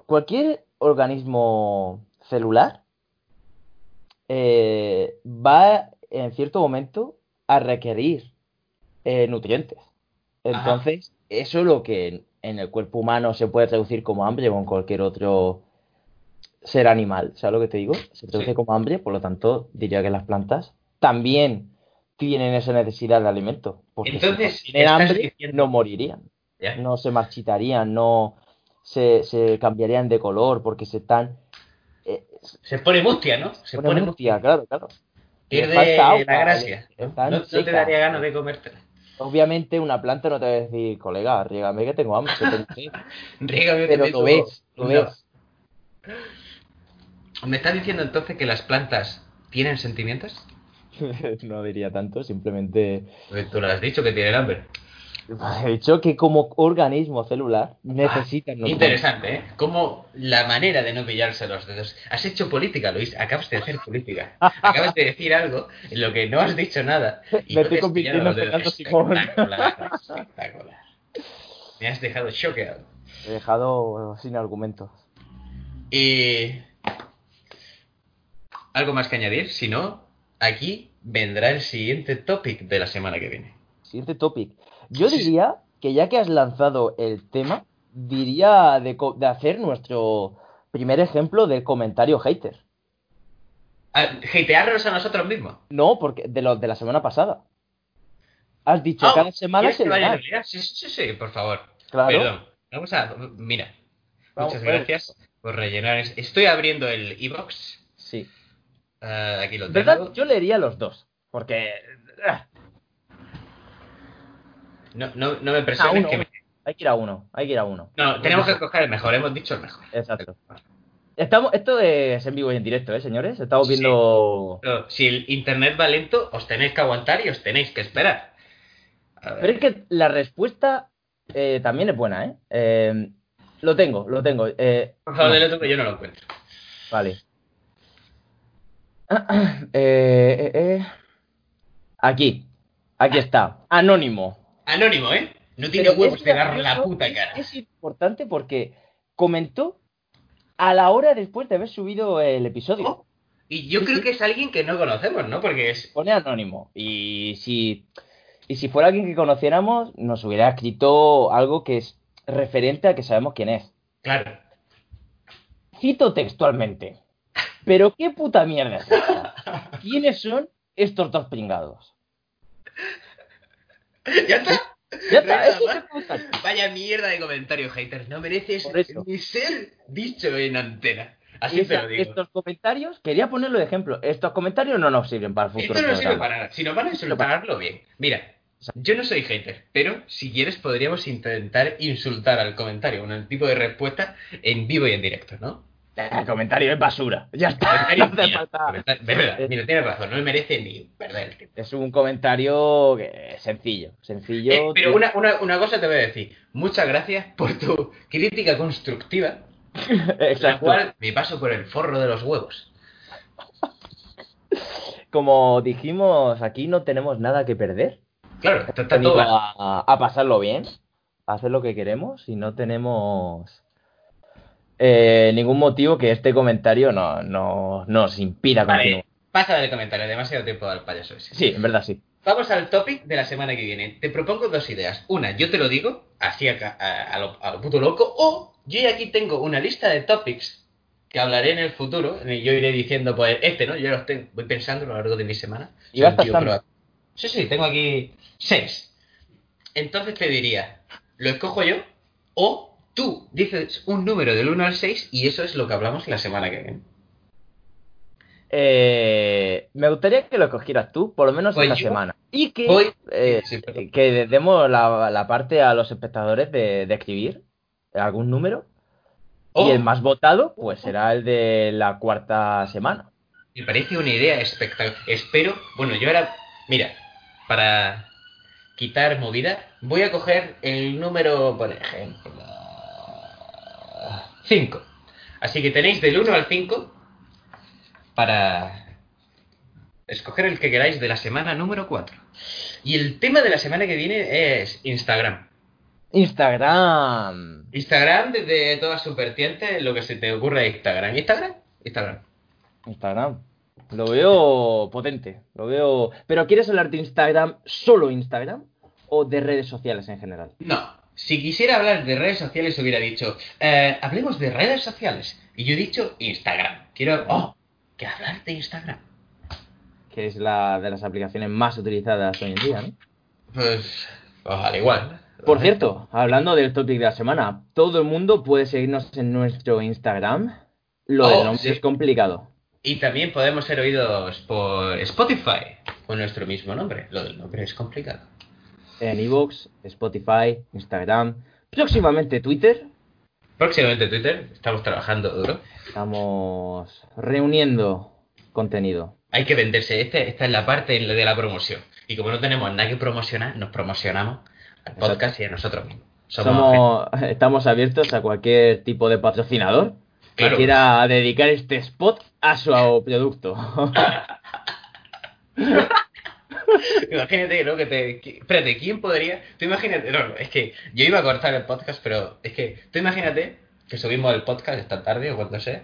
cualquier 0.04 0.64
organismo 0.78 2.04
celular 2.28 2.82
eh, 4.28 5.18
va 5.26 5.90
en 6.10 6.32
cierto 6.32 6.60
momento 6.60 7.15
a 7.46 7.58
requerir 7.58 8.32
eh, 9.04 9.26
nutrientes. 9.28 9.78
Entonces, 10.44 11.12
eso 11.28 11.60
es 11.60 11.64
lo 11.64 11.82
que 11.82 12.24
en 12.42 12.58
el 12.58 12.70
cuerpo 12.70 13.00
humano 13.00 13.34
se 13.34 13.48
puede 13.48 13.66
traducir 13.66 14.02
como 14.02 14.24
hambre 14.24 14.48
o 14.48 14.58
en 14.58 14.64
cualquier 14.64 15.00
otro 15.00 15.62
ser 16.62 16.88
animal. 16.88 17.32
¿Sabes 17.34 17.52
lo 17.52 17.60
que 17.60 17.68
te 17.68 17.78
digo? 17.78 17.94
Se 18.12 18.26
traduce 18.26 18.54
como 18.54 18.74
hambre, 18.74 18.98
por 18.98 19.12
lo 19.12 19.20
tanto, 19.20 19.68
diría 19.72 20.02
que 20.02 20.10
las 20.10 20.24
plantas 20.24 20.72
también 20.98 21.70
tienen 22.16 22.54
esa 22.54 22.72
necesidad 22.72 23.20
de 23.20 23.28
alimento. 23.28 23.82
Porque 23.94 24.12
Entonces, 24.12 24.60
si 24.60 24.84
hambre, 24.84 25.34
no 25.52 25.66
morirían. 25.66 26.22
No 26.78 26.96
se 26.96 27.10
marchitarían, 27.10 27.92
no 27.92 28.36
se, 28.82 29.22
se, 29.24 29.58
cambiarían 29.58 30.08
de 30.08 30.18
color 30.18 30.62
porque 30.62 30.86
se 30.86 30.98
están. 30.98 31.36
Eh, 32.04 32.26
se 32.40 32.78
pone 32.78 33.02
mustia, 33.02 33.36
¿no? 33.36 33.52
Se 33.64 33.80
pone 33.80 34.00
mustia, 34.00 34.40
claro, 34.40 34.64
claro. 34.66 34.88
Pierde 35.48 35.74
la 35.74 36.40
gracia. 36.40 36.88
¿no? 36.98 37.42
te 37.42 37.72
daría 37.72 37.98
ganas 37.98 38.20
de 38.20 38.32
comértela. 38.32 38.78
Obviamente 39.18 39.80
una 39.80 40.02
planta 40.02 40.28
no 40.28 40.38
te 40.38 40.44
va 40.44 40.52
a 40.52 40.54
decir, 40.54 40.98
colega, 40.98 41.42
riégame 41.44 41.84
que 41.84 41.94
tengo 41.94 42.16
hambre. 42.16 42.34
riégame 43.40 43.86
Pero 43.86 44.06
lo 44.08 44.22
ves, 44.22 44.64
lo 44.76 44.86
ves. 44.86 45.24
¿Me 47.46 47.56
estás 47.56 47.74
diciendo 47.74 48.02
entonces 48.02 48.36
que 48.36 48.46
las 48.46 48.62
plantas 48.62 49.24
tienen 49.50 49.78
sentimientos? 49.78 50.44
no 51.42 51.62
diría 51.62 51.90
tanto, 51.90 52.24
simplemente... 52.24 53.04
Pues 53.28 53.50
tú 53.50 53.60
lo 53.60 53.68
has 53.68 53.80
dicho 53.80 54.02
que 54.02 54.12
tienen 54.12 54.34
hambre. 54.34 54.64
He 55.64 55.70
dicho 55.70 56.00
que 56.00 56.16
como 56.16 56.50
organismo 56.56 57.24
celular 57.24 57.70
ah, 57.74 57.78
necesitan... 57.82 58.66
interesante, 58.66 59.34
¿eh? 59.34 59.44
Como 59.56 60.06
la 60.14 60.46
manera 60.46 60.82
de 60.82 60.92
no 60.92 61.04
pillarse 61.04 61.48
los 61.48 61.66
dedos. 61.66 61.96
Has 62.10 62.24
hecho 62.24 62.48
política, 62.48 62.92
Luis. 62.92 63.18
Acabas 63.18 63.50
de 63.50 63.56
hacer 63.58 63.78
política. 63.84 64.36
Acabas 64.40 64.94
de 64.94 65.04
decir 65.06 65.34
algo 65.34 65.68
en 65.90 66.00
lo 66.00 66.12
que 66.12 66.28
no 66.28 66.40
has 66.40 66.56
dicho 66.56 66.82
nada. 66.82 67.22
Y 67.46 67.54
Me 67.54 67.62
estoy 67.62 67.80
convirtiendo 67.80 68.30
en 68.30 68.36
Fernando 68.36 68.70
Simón. 68.70 69.16
Espectacular, 69.16 69.90
espectacular. 69.94 70.76
Me 71.80 71.88
has 71.88 72.00
dejado 72.00 72.30
choqueado. 72.30 72.80
He 73.26 73.32
dejado 73.32 74.16
sin 74.18 74.36
argumentos. 74.36 74.90
Y... 75.90 76.52
¿Algo 78.72 78.92
más 78.92 79.08
que 79.08 79.16
añadir? 79.16 79.50
Si 79.50 79.68
no, 79.68 80.04
aquí 80.38 80.90
vendrá 81.02 81.50
el 81.50 81.62
siguiente 81.62 82.16
topic 82.16 82.62
de 82.62 82.78
la 82.78 82.86
semana 82.86 83.18
que 83.18 83.28
viene. 83.28 83.54
Siguiente 83.82 84.14
topic. 84.14 84.50
Yo 84.90 85.08
diría 85.08 85.56
que 85.80 85.92
ya 85.92 86.08
que 86.08 86.18
has 86.18 86.28
lanzado 86.28 86.94
el 86.98 87.28
tema, 87.28 87.64
diría 87.92 88.80
de, 88.80 88.96
hacer 89.26 89.58
nuestro 89.58 90.36
primer 90.70 91.00
ejemplo 91.00 91.46
de 91.46 91.64
comentario 91.64 92.18
hater. 92.18 92.62
¿Hatearnos 93.92 94.84
a 94.84 94.90
nosotros 94.90 95.26
mismos? 95.26 95.56
No, 95.70 95.98
porque 95.98 96.24
de 96.28 96.42
lo 96.42 96.56
de 96.56 96.68
la 96.68 96.74
semana 96.74 97.02
pasada. 97.02 97.44
Has 98.64 98.82
dicho, 98.82 99.06
ah, 99.06 99.12
cada 99.14 99.32
semana 99.32 99.72
se 99.72 99.84
Sí, 100.44 100.60
sí, 100.60 100.90
sí, 100.90 101.12
por 101.12 101.30
favor. 101.30 101.60
Claro. 101.90 102.18
Perdón. 102.18 102.44
Vamos 102.72 102.92
a. 102.92 103.14
Mira. 103.36 103.72
muchas 104.34 104.62
gracias 104.62 105.16
por 105.40 105.54
rellenar. 105.54 105.98
Estoy 106.16 106.46
abriendo 106.46 106.88
el 106.88 107.16
e-box. 107.20 107.80
Sí. 107.94 108.28
Ah, 109.00 109.40
aquí 109.42 109.56
lo 109.56 109.66
tengo. 109.66 109.74
¿Verdad? 109.74 110.12
Yo 110.12 110.24
leería 110.24 110.58
los 110.58 110.78
dos. 110.78 111.06
Porque. 111.30 111.72
Ah, 114.96 115.10
no, 115.14 115.32
no, 115.32 115.40
no 115.40 115.52
me 115.52 115.62
presiones 115.62 116.06
que 116.06 116.26
Hay 116.64 116.74
que 116.74 116.84
ir 116.84 116.88
a 116.88 116.94
uno, 116.94 117.28
hay 117.32 117.46
que 117.46 117.52
ir 117.52 117.58
a 117.58 117.64
uno. 117.64 117.90
No, 117.96 118.20
tenemos 118.20 118.46
que 118.46 118.52
escoger 118.52 118.84
el 118.84 118.90
mejor, 118.90 119.14
hemos 119.14 119.32
dicho 119.34 119.54
el 119.54 119.60
mejor. 119.60 119.84
Exacto. 119.92 120.36
Estamos, 121.16 121.52
esto 121.54 121.80
es 121.80 122.26
en 122.26 122.34
vivo 122.34 122.52
y 122.52 122.56
en 122.56 122.62
directo, 122.62 122.94
¿eh, 122.94 123.00
señores? 123.00 123.40
Estamos 123.40 123.68
viendo... 123.68 124.60
si 124.88 125.06
el 125.06 125.24
internet 125.28 125.76
va 125.80 125.88
lento, 125.88 126.28
os 126.32 126.46
tenéis 126.46 126.72
que 126.72 126.80
aguantar 126.82 127.24
y 127.24 127.30
os 127.30 127.42
tenéis 127.42 127.70
que 127.70 127.80
esperar. 127.80 128.34
Pero 129.22 129.52
es 129.52 129.58
que 129.58 129.84
la 129.88 130.08
respuesta 130.08 130.90
eh, 131.32 131.60
también 131.62 131.88
es 131.88 131.96
buena, 131.96 132.26
¿eh? 132.26 132.36
¿eh? 132.50 133.10
lo 133.62 133.74
tengo, 133.74 134.06
lo 134.08 134.22
tengo. 134.22 134.46
Eh, 134.46 134.94
Por 135.04 135.16
favor, 135.16 135.50
no. 135.50 135.58
que 135.58 135.68
yo 135.68 135.76
no 135.76 135.84
lo 135.84 135.90
encuentro. 135.92 136.26
Vale. 136.90 137.18
Eh, 139.72 140.84
aquí, 141.98 142.44
aquí 142.98 143.18
está. 143.18 143.58
Anónimo. 143.68 144.45
Anónimo, 144.66 145.12
¿eh? 145.12 145.32
No 145.56 145.70
tiene 145.70 145.90
huevos 145.90 146.22
de 146.22 146.34
dar 146.34 146.58
la 146.58 146.82
puta 146.82 147.12
cara. 147.14 147.32
Es, 147.32 147.54
importante 147.54 148.26
porque 148.26 148.74
comentó 149.14 149.78
a 150.58 150.74
la 150.74 150.90
hora 150.90 151.14
después 151.14 151.48
de 151.48 151.54
haber 151.54 151.68
subido 151.68 152.20
el 152.20 152.44
episodio. 152.44 152.86
Oh, 152.86 153.06
y 153.48 153.68
yo 153.68 153.84
creo 153.84 154.02
que 154.02 154.10
es 154.10 154.20
alguien 154.20 154.50
que 154.50 154.64
no 154.64 154.76
conocemos, 154.76 155.28
¿no? 155.28 155.40
Porque 155.40 155.70
es. 155.70 155.86
Pone 155.88 156.12
anónimo. 156.12 156.70
Y 156.74 157.36
si. 157.40 157.86
Y 158.48 158.56
si 158.56 158.68
fuera 158.68 158.88
alguien 158.88 159.06
que 159.06 159.14
conociéramos, 159.14 159.96
nos 159.96 160.24
hubiera 160.24 160.48
escrito 160.50 161.32
algo 161.32 161.64
que 161.64 161.78
es 161.78 161.98
referente 162.26 162.88
a 162.88 162.94
que 162.94 163.02
sabemos 163.02 163.34
quién 163.34 163.48
es. 163.48 163.72
Claro. 164.02 164.38
Cito 165.80 166.12
textualmente. 166.12 167.00
Pero 167.64 167.94
qué 167.96 168.10
puta 168.10 168.44
mierda 168.44 168.76
es 168.76 168.90
esta? 168.90 169.34
¿Quiénes 169.80 170.20
son 170.20 170.48
estos 170.76 171.10
dos 171.10 171.26
pringados? 171.26 171.94
ya 174.28 174.36
está. 174.36 174.60
Ya 175.10 175.18
está, 175.18 176.28
Vaya 176.42 176.70
mierda 176.70 177.08
de 177.08 177.18
comentarios, 177.18 177.72
haters. 177.72 178.08
No 178.08 178.20
mereces 178.20 178.68
ni 179.04 179.18
ser 179.18 179.72
dicho 179.88 180.36
en 180.36 180.56
antena. 180.56 181.16
Así 181.40 181.64
te 181.64 181.76
lo 181.76 181.88
digo. 181.88 182.02
Estos 182.02 182.28
comentarios, 182.30 183.00
quería 183.00 183.28
ponerlo 183.28 183.58
de 183.58 183.64
ejemplo. 183.64 184.00
Estos 184.02 184.32
comentarios 184.32 184.78
no 184.78 184.90
nos 184.90 185.10
sirven 185.10 185.34
para 185.34 185.48
el 185.48 185.52
futuro. 185.52 185.78
Esto 185.78 185.90
no 185.90 185.96
sirve 185.96 186.16
para 186.16 186.36
nada. 186.36 186.52
Si 186.52 186.64
nos 186.64 186.74
van 186.74 186.86
a 186.86 186.90
insultarlo 186.90 187.58
bien. 187.58 187.82
Mira, 187.98 188.36
yo 188.74 188.94
no 188.96 189.04
soy 189.04 189.22
hater, 189.22 189.64
pero 189.72 190.02
si 190.06 190.32
quieres 190.32 190.56
podríamos 190.56 191.06
intentar 191.06 191.76
insultar 191.78 192.38
al 192.38 192.54
comentario, 192.54 193.04
un 193.04 193.28
tipo 193.28 193.46
de 193.46 193.54
respuesta 193.54 194.16
en 194.42 194.66
vivo 194.66 194.86
y 194.86 194.92
en 194.92 195.02
directo, 195.02 195.36
¿no? 195.40 195.64
El 195.96 196.26
comentario 196.26 196.72
es 196.74 196.78
basura. 196.78 197.28
Ya 197.32 197.48
está. 197.48 197.88
No 197.96 198.04
hace 198.04 198.22
Mira, 198.26 198.38
falta- 198.38 198.72
de 199.00 199.14
verdad, 199.14 199.38
mira, 199.48 199.64
tienes 199.66 199.84
razón, 199.84 200.10
no 200.10 200.16
merece 200.22 200.60
ni 200.60 200.80
perder 200.98 201.30
el 201.30 201.36
tiempo. 201.38 201.54
Es 201.56 201.72
un 201.72 201.90
comentario 201.90 202.94
que- 202.98 203.36
sencillo. 203.38 203.92
Sencillo. 204.02 204.52
Eh, 204.52 204.70
pero 204.74 204.94
una, 204.94 205.12
una, 205.14 205.40
una 205.40 205.58
cosa 205.58 205.80
te 205.80 205.86
voy 205.86 205.96
a 205.96 206.00
decir. 206.00 206.36
Muchas 206.52 206.86
gracias 206.86 207.26
por 207.36 207.58
tu 207.58 207.92
crítica 208.10 208.58
constructiva, 208.58 209.38
la 210.18 210.30
Exacto. 210.30 210.66
cual 210.66 210.94
me 210.98 211.12
paso 211.14 211.40
por 211.40 211.50
el 211.52 211.64
forro 211.64 211.98
de 211.98 212.08
los 212.08 212.22
huevos. 212.22 212.70
Como 215.10 215.62
dijimos, 215.62 216.42
aquí 216.42 216.66
no 216.66 216.82
tenemos 216.82 217.18
nada 217.20 217.44
que 217.46 217.56
perder. 217.56 218.00
Claro, 218.40 218.64
está 218.68 218.82
Venido 218.82 219.12
todo... 219.12 219.22
a, 219.22 219.80
a 219.80 219.98
pasarlo 219.98 220.38
bien, 220.40 220.64
a 221.26 221.34
hacer 221.34 221.50
lo 221.50 221.62
que 221.62 221.74
queremos 221.74 222.28
y 222.28 222.36
no 222.36 222.54
tenemos 222.54 223.62
eh, 224.78 225.32
ningún 225.34 225.58
motivo 225.58 225.96
que 225.98 226.10
este 226.10 226.32
comentario 226.34 226.92
no, 226.92 227.22
no 227.22 227.84
nos 227.88 228.18
impida 228.18 228.64
continuar. 228.66 229.02
Vale, 229.02 229.06
pasa 229.32 229.56
del 229.58 229.70
comentario, 229.70 230.06
demasiado 230.08 230.44
tiempo 230.44 230.66
al 230.66 230.84
payaso 230.84 231.14
ese. 231.16 231.34
Sí, 231.34 231.52
en 231.54 231.62
verdad 231.62 231.82
sí. 231.82 232.00
Vamos 232.24 232.50
al 232.50 232.68
topic 232.70 233.04
de 233.04 233.16
la 233.16 233.24
semana 233.24 233.54
que 233.54 233.62
viene. 233.64 233.98
Te 234.00 234.10
propongo 234.10 234.48
dos 234.48 234.68
ideas. 234.70 235.04
Una, 235.08 235.36
yo 235.36 235.48
te 235.50 235.58
lo 235.58 235.68
digo, 235.68 236.04
así 236.18 236.48
a, 236.48 236.58
ca- 236.58 236.76
a- 236.80 237.02
a 237.14 237.18
lo, 237.20 237.38
a 237.42 237.52
lo 237.52 237.60
puto 237.60 237.78
loco, 237.80 238.14
o 238.18 238.54
yo 238.66 238.80
aquí 238.88 239.06
tengo 239.06 239.40
una 239.40 239.60
lista 239.60 239.88
de 239.88 240.00
topics 240.00 240.64
que 241.08 241.20
hablaré 241.20 241.52
en 241.52 241.58
el 241.58 241.70
futuro. 241.70 242.18
y 242.28 242.42
Yo 242.42 242.52
iré 242.52 242.72
diciendo, 242.72 243.14
pues, 243.14 243.38
este, 243.42 243.66
¿no? 243.66 243.76
Yo 243.76 243.90
los 243.90 244.06
tengo, 244.06 244.26
voy 244.32 244.44
pensando 244.44 244.84
a 244.84 244.88
lo 244.88 244.94
largo 244.94 245.16
de 245.16 245.22
mi 245.24 245.34
semana. 245.34 245.70
Y 245.92 246.02
vas 246.02 246.14
proactivo. 246.14 246.62
Sí, 247.14 247.28
sí, 247.28 247.46
tengo 247.46 247.64
aquí 247.64 248.12
seis. 248.38 248.92
Entonces 249.74 250.14
te 250.14 250.28
diría, 250.28 250.80
¿lo 251.18 251.30
escojo 251.30 251.62
yo? 251.62 251.76
O 252.34 252.75
tú 252.96 253.28
dices 253.32 253.84
un 253.86 254.04
número 254.04 254.34
del 254.34 254.48
1 254.48 254.64
al 254.66 254.74
6 254.74 255.10
y 255.12 255.28
eso 255.28 255.44
es 255.44 255.54
lo 255.54 255.68
que 255.68 255.74
hablamos 255.74 256.08
la 256.08 256.18
semana 256.18 256.50
que 256.50 256.62
viene. 256.62 256.80
Eh, 258.48 259.68
me 259.74 259.88
gustaría 259.88 260.28
que 260.28 260.38
lo 260.38 260.48
cogieras 260.50 260.92
tú, 260.92 261.14
por 261.14 261.26
lo 261.26 261.32
menos 261.32 261.54
Pues 261.54 261.66
esta 261.68 261.78
yo 261.80 261.88
semana. 261.88 262.14
Y 262.30 262.50
que, 262.52 262.66
voy- 262.66 262.92
eh, 263.10 263.42
Sí, 263.44 263.58
perdón. 263.58 263.90
que 263.90 264.26
demos 264.26 264.70
la, 264.70 265.10
la 265.10 265.26
parte 265.26 265.62
a 265.62 265.74
los 265.74 265.90
espectadores 265.90 266.50
de, 266.52 266.86
de 266.86 266.94
escribir 266.94 267.42
algún 267.94 268.30
número. 268.30 268.64
Oh. 269.52 269.66
Y 269.68 269.70
el 269.72 269.80
más 269.82 270.02
votado, 270.02 270.54
pues 270.54 270.80
será 270.80 271.12
el 271.12 271.24
de 271.24 271.70
la 271.72 271.98
cuarta 271.98 272.66
semana. 272.68 273.10
Me 273.54 273.64
parece 273.64 273.96
una 273.96 274.10
idea 274.10 274.40
espectacular. 274.40 274.94
Espero, 275.06 275.54
bueno, 275.76 275.94
yo 275.96 276.08
ahora, 276.08 276.34
mira, 276.68 276.92
para 277.48 278.06
quitar 278.76 279.18
movida, 279.18 279.58
voy 279.80 280.02
a 280.02 280.12
coger 280.12 280.56
el 280.62 281.00
número, 281.00 281.56
por 281.56 281.72
ejemplo, 281.72 282.32
5. 284.46 284.82
Así 285.40 285.62
que 285.62 285.70
tenéis 285.70 286.00
del 286.00 286.18
1 286.18 286.32
al 286.32 286.46
5 286.46 286.92
para 288.14 288.86
escoger 290.06 290.46
el 290.46 290.58
que 290.58 290.70
queráis 290.70 291.00
de 291.00 291.08
la 291.08 291.16
semana 291.16 291.54
número 291.54 291.88
4. 291.88 292.16
Y 292.84 292.94
el 292.94 293.18
tema 293.18 293.42
de 293.42 293.50
la 293.50 293.58
semana 293.58 293.86
que 293.86 293.96
viene 293.96 294.62
es 294.62 294.80
Instagram. 294.84 295.48
Instagram. 296.12 297.66
Instagram 297.72 298.32
desde 298.32 298.76
todas 298.78 299.02
sus 299.02 299.16
vertientes, 299.16 299.82
lo 299.82 299.92
que 299.92 300.02
se 300.02 300.16
te 300.16 300.32
ocurra 300.32 300.60
de 300.60 300.68
Instagram. 300.68 301.16
¿Instagram? 301.16 301.52
Instagram. 301.84 302.18
Instagram. 302.86 303.42
Lo 303.90 304.10
veo 304.10 304.88
potente. 304.90 305.42
Lo 305.54 305.66
veo. 305.66 306.10
Pero 306.26 306.46
¿quieres 306.46 306.68
hablar 306.68 306.90
de 306.90 306.98
Instagram, 306.98 307.56
solo 307.64 308.10
Instagram? 308.10 308.64
¿O 309.08 309.24
de 309.24 309.40
redes 309.40 309.68
sociales 309.68 310.08
en 310.08 310.18
general? 310.18 310.50
No, 310.58 310.96
si 311.16 311.42
quisiera 311.42 311.76
hablar 311.76 312.04
de 312.04 312.14
redes 312.14 312.38
sociales 312.38 312.78
hubiera 312.78 312.98
dicho, 313.00 313.36
eh, 313.58 313.98
hablemos 314.00 314.38
de 314.38 314.50
redes 314.50 314.84
sociales. 314.84 315.40
Y 315.56 315.64
yo 315.64 315.72
he 315.72 315.76
dicho 315.76 316.14
Instagram. 316.18 316.88
Quiero, 316.94 317.24
oh, 317.28 317.56
que 317.96 318.06
hablar 318.06 318.44
de 318.44 318.52
Instagram. 318.52 318.98
Que 320.14 320.26
es 320.26 320.36
la 320.36 320.78
de 320.80 320.90
las 320.90 321.02
aplicaciones 321.02 321.48
más 321.48 321.76
utilizadas 321.78 322.40
hoy 322.42 322.50
en 322.50 322.54
día, 322.56 322.82
¿no? 322.82 322.92
Pues, 323.54 324.06
ojalá 324.44 324.76
igual. 324.76 325.20
Por 325.44 325.60
cierto, 325.60 326.08
hablando 326.12 326.54
del 326.54 326.72
topic 326.72 326.98
de 326.98 327.04
la 327.06 327.12
semana, 327.12 327.64
todo 327.74 327.98
el 327.98 328.04
mundo 328.04 328.42
puede 328.42 328.66
seguirnos 328.66 329.16
en 329.16 329.32
nuestro 329.32 329.80
Instagram. 329.82 330.54
Lo 331.06 331.26
Oh, 331.26 331.30
del 331.30 331.44
nombre 331.44 331.62
sí. 331.62 331.68
es 331.70 331.80
complicado. 331.80 332.50
Y 332.82 332.96
también 332.96 333.32
podemos 333.32 333.64
ser 333.64 333.80
oídos 333.80 334.38
por 334.40 334.98
Spotify 335.00 335.76
con 336.06 336.18
nuestro 336.18 336.46
mismo 336.46 336.74
nombre. 336.74 337.06
Lo 337.10 337.24
del 337.24 337.38
nombre 337.38 337.64
es 337.64 337.74
complicado. 337.74 338.20
En 339.00 339.18
Evox, 339.20 339.68
Spotify, 339.84 340.58
Instagram, 340.72 341.34
próximamente 341.70 342.40
Twitter. 342.40 342.84
Próximamente 343.58 344.08
Twitter, 344.08 344.48
estamos 344.52 344.82
trabajando 344.82 345.30
duro. 345.30 345.60
Estamos 345.86 347.02
reuniendo 347.16 348.12
contenido. 348.52 349.14
Hay 349.32 349.44
que 349.44 349.54
venderse. 349.54 350.00
Este, 350.00 350.28
esta 350.28 350.44
es 350.46 350.50
la 350.50 350.64
parte 350.66 350.98
de 350.98 351.24
la 351.24 351.36
promoción. 351.36 351.80
Y 352.08 352.16
como 352.16 352.30
no 352.30 352.38
tenemos 352.38 352.72
nada 352.74 352.88
que 352.88 352.96
promocionar, 352.96 353.56
nos 353.56 353.70
promocionamos 353.70 354.38
al 354.84 354.92
Exacto. 354.92 355.06
podcast 355.08 355.40
y 355.40 355.44
a 355.44 355.50
nosotros 355.50 355.84
mismos. 355.86 356.04
Somos, 356.28 356.54
Somos, 356.56 357.08
estamos 357.22 357.66
abiertos 357.66 358.12
a 358.14 358.20
cualquier 358.22 358.82
tipo 358.84 359.08
de 359.08 359.18
patrocinador 359.18 359.94
Claro. 360.36 360.50
que 360.52 360.56
quiera 360.58 361.08
dedicar 361.08 361.48
este 361.48 361.76
spot 361.76 362.22
a 362.42 362.56
su 362.58 362.70
producto. 363.04 363.56
Imagínate, 367.10 367.64
¿no? 367.64 367.76
Que 367.76 367.86
te. 367.86 368.20
que- 368.20 368.38
espérate, 368.38 368.76
¿quién 368.78 369.00
podría.? 369.00 369.42
Tú 369.58 369.64
imagínate. 369.64 370.10
No, 370.10 370.28
no, 370.28 370.36
es 370.36 370.48
que 370.48 370.72
yo 370.94 371.04
iba 371.04 371.18
a 371.18 371.22
cortar 371.22 371.54
el 371.54 371.64
podcast, 371.64 372.00
pero 372.02 372.38
es 372.42 372.52
que. 372.52 372.78
Tú 372.90 372.98
imagínate 372.98 373.56
que 373.88 373.98
subimos 373.98 374.34
el 374.34 374.42
podcast 374.42 374.78
esta 374.80 375.02
tarde 375.02 375.30
o 375.30 375.36
cuando 375.36 375.60
sea. 375.60 375.82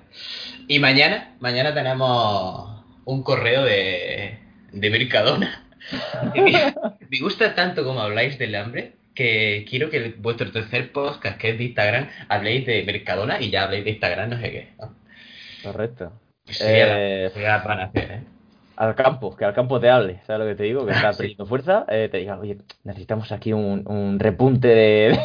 Y 0.69 0.79
mañana, 0.79 1.37
mañana 1.41 1.73
tenemos 1.75 2.85
un 3.05 3.23
correo 3.23 3.65
de. 3.65 4.39
de 4.73 4.91
Mercadona. 4.91 5.67
me, 6.35 6.75
me 7.11 7.19
gusta 7.21 7.55
tanto 7.55 7.85
como 7.85 8.01
habláis 8.01 8.39
del 8.39 8.55
hambre 8.55 8.93
que 9.15 9.67
quiero 9.69 9.91
que 9.91 9.97
el- 9.99 10.15
vuestro 10.15 10.51
tercer 10.51 10.91
podcast, 10.93 11.39
que 11.39 11.51
es 11.51 11.59
de 11.59 11.65
Instagram, 11.65 12.09
habléis 12.29 12.65
de 12.67 12.83
Mercadona 12.85 13.41
y 13.41 13.51
ya 13.51 13.65
habléis 13.65 13.85
de 13.85 13.91
Instagram, 13.91 14.31
no 14.31 14.41
sé 14.41 14.51
qué. 14.51 14.69
¿no? 14.81 14.95
Correcto. 15.63 16.13
Sería, 16.47 16.87
la- 16.87 17.01
Eh, 17.01 17.31
sería 17.33 17.49
la 17.59 17.63
panacea, 17.65 18.03
¿eh? 18.17 18.23
Al 18.77 18.95
campo, 18.95 19.37
que 19.37 19.45
al 19.45 19.55
campo 19.55 19.79
te 19.79 19.91
hable, 19.91 20.21
¿sabes 20.27 20.41
lo 20.41 20.47
que 20.47 20.55
te 20.55 20.65
digo? 20.65 20.87
Que 20.87 20.93
está 20.93 21.13
perdiendo 21.13 21.47
fuerza, 21.47 21.85
eh, 21.89 22.09
te 22.11 22.19
diga, 22.19 22.39
oye, 22.39 22.59
necesitamos 22.85 23.31
aquí 23.33 23.53
un, 23.53 23.87
un 23.87 24.19
repunte 24.19 24.69
de, 24.69 25.19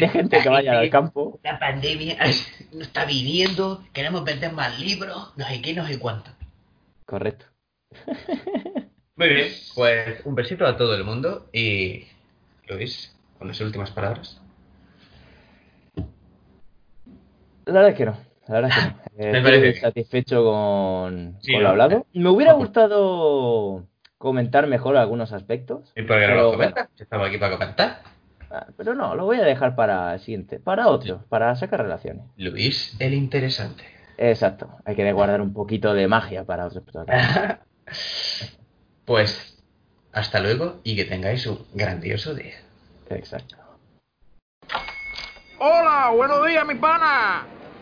de 0.00 0.08
gente 0.08 0.40
que 0.42 0.48
vaya 0.48 0.78
al 0.78 0.90
campo. 0.90 1.40
La 1.42 1.58
pandemia 1.58 2.16
no 2.72 2.82
está 2.82 3.04
viniendo, 3.04 3.84
queremos 3.92 4.24
vender 4.24 4.52
más 4.52 4.78
libros, 4.78 5.32
no 5.36 5.44
sé 5.46 5.60
qué, 5.60 5.74
no 5.74 5.86
sé 5.86 5.98
cuánto. 5.98 6.30
Correcto. 7.04 7.46
Muy 9.16 9.28
bien, 9.28 9.48
pues 9.74 10.24
un 10.24 10.34
besito 10.36 10.64
a 10.64 10.76
todo 10.76 10.94
el 10.94 11.02
mundo 11.02 11.48
y 11.52 12.04
Luis, 12.68 13.16
con 13.38 13.48
las 13.48 13.60
últimas 13.60 13.90
palabras. 13.90 14.40
La 17.66 17.72
verdad 17.72 17.90
es 17.90 17.96
que 17.96 18.06
no. 18.06 18.27
La 18.48 18.54
verdad 18.60 18.70
es 18.70 18.84
que 18.84 18.90
no. 18.90 18.98
Eh, 19.18 19.32
Me 19.32 19.38
estoy 19.38 19.74
satisfecho 19.74 20.44
con, 20.44 21.36
Sí, 21.40 21.50
con 21.52 21.60
¿no? 21.60 21.64
lo 21.64 21.70
hablado. 21.70 22.06
Me 22.12 22.28
hubiera 22.30 22.52
gustado 22.52 23.86
comentar 24.16 24.68
mejor 24.68 24.96
algunos 24.96 25.32
aspectos. 25.32 25.92
¿Y 25.96 26.02
por 26.02 26.18
qué 26.18 26.22
no 26.22 26.32
Pero 26.34 26.42
lo 26.42 26.50
comentas? 26.52 26.88
Estamos 26.96 27.26
aquí 27.26 27.36
para 27.38 27.56
comentar. 27.56 28.02
Ah, 28.50 28.66
Pero 28.76 28.94
no, 28.94 29.16
lo 29.16 29.24
voy 29.24 29.38
a 29.38 29.42
dejar 29.44 29.74
para 29.74 30.14
el 30.14 30.20
siguiente, 30.20 30.60
para 30.60 30.86
otro, 30.86 31.24
para 31.28 31.54
sacar 31.56 31.82
relaciones. 31.82 32.24
Luis, 32.36 32.96
el 33.00 33.12
interesante. 33.12 33.84
Exacto, 34.16 34.68
hay 34.84 34.94
que 34.96 35.12
guardar 35.12 35.40
un 35.40 35.52
poquito 35.52 35.92
de 35.94 36.06
magia 36.08 36.44
para 36.44 36.66
otros 36.66 36.84
pues 39.04 39.62
hasta 40.12 40.40
luego 40.40 40.80
y 40.84 40.96
que 40.96 41.04
tengáis 41.04 41.46
un 41.46 41.58
grandioso 41.74 42.34
día. 42.34 42.54
Exacto. 43.10 43.56
Hola, 45.58 46.12
buenos 46.14 46.46
días, 46.46 46.66
mi 46.66 46.74
pana. 46.76 47.46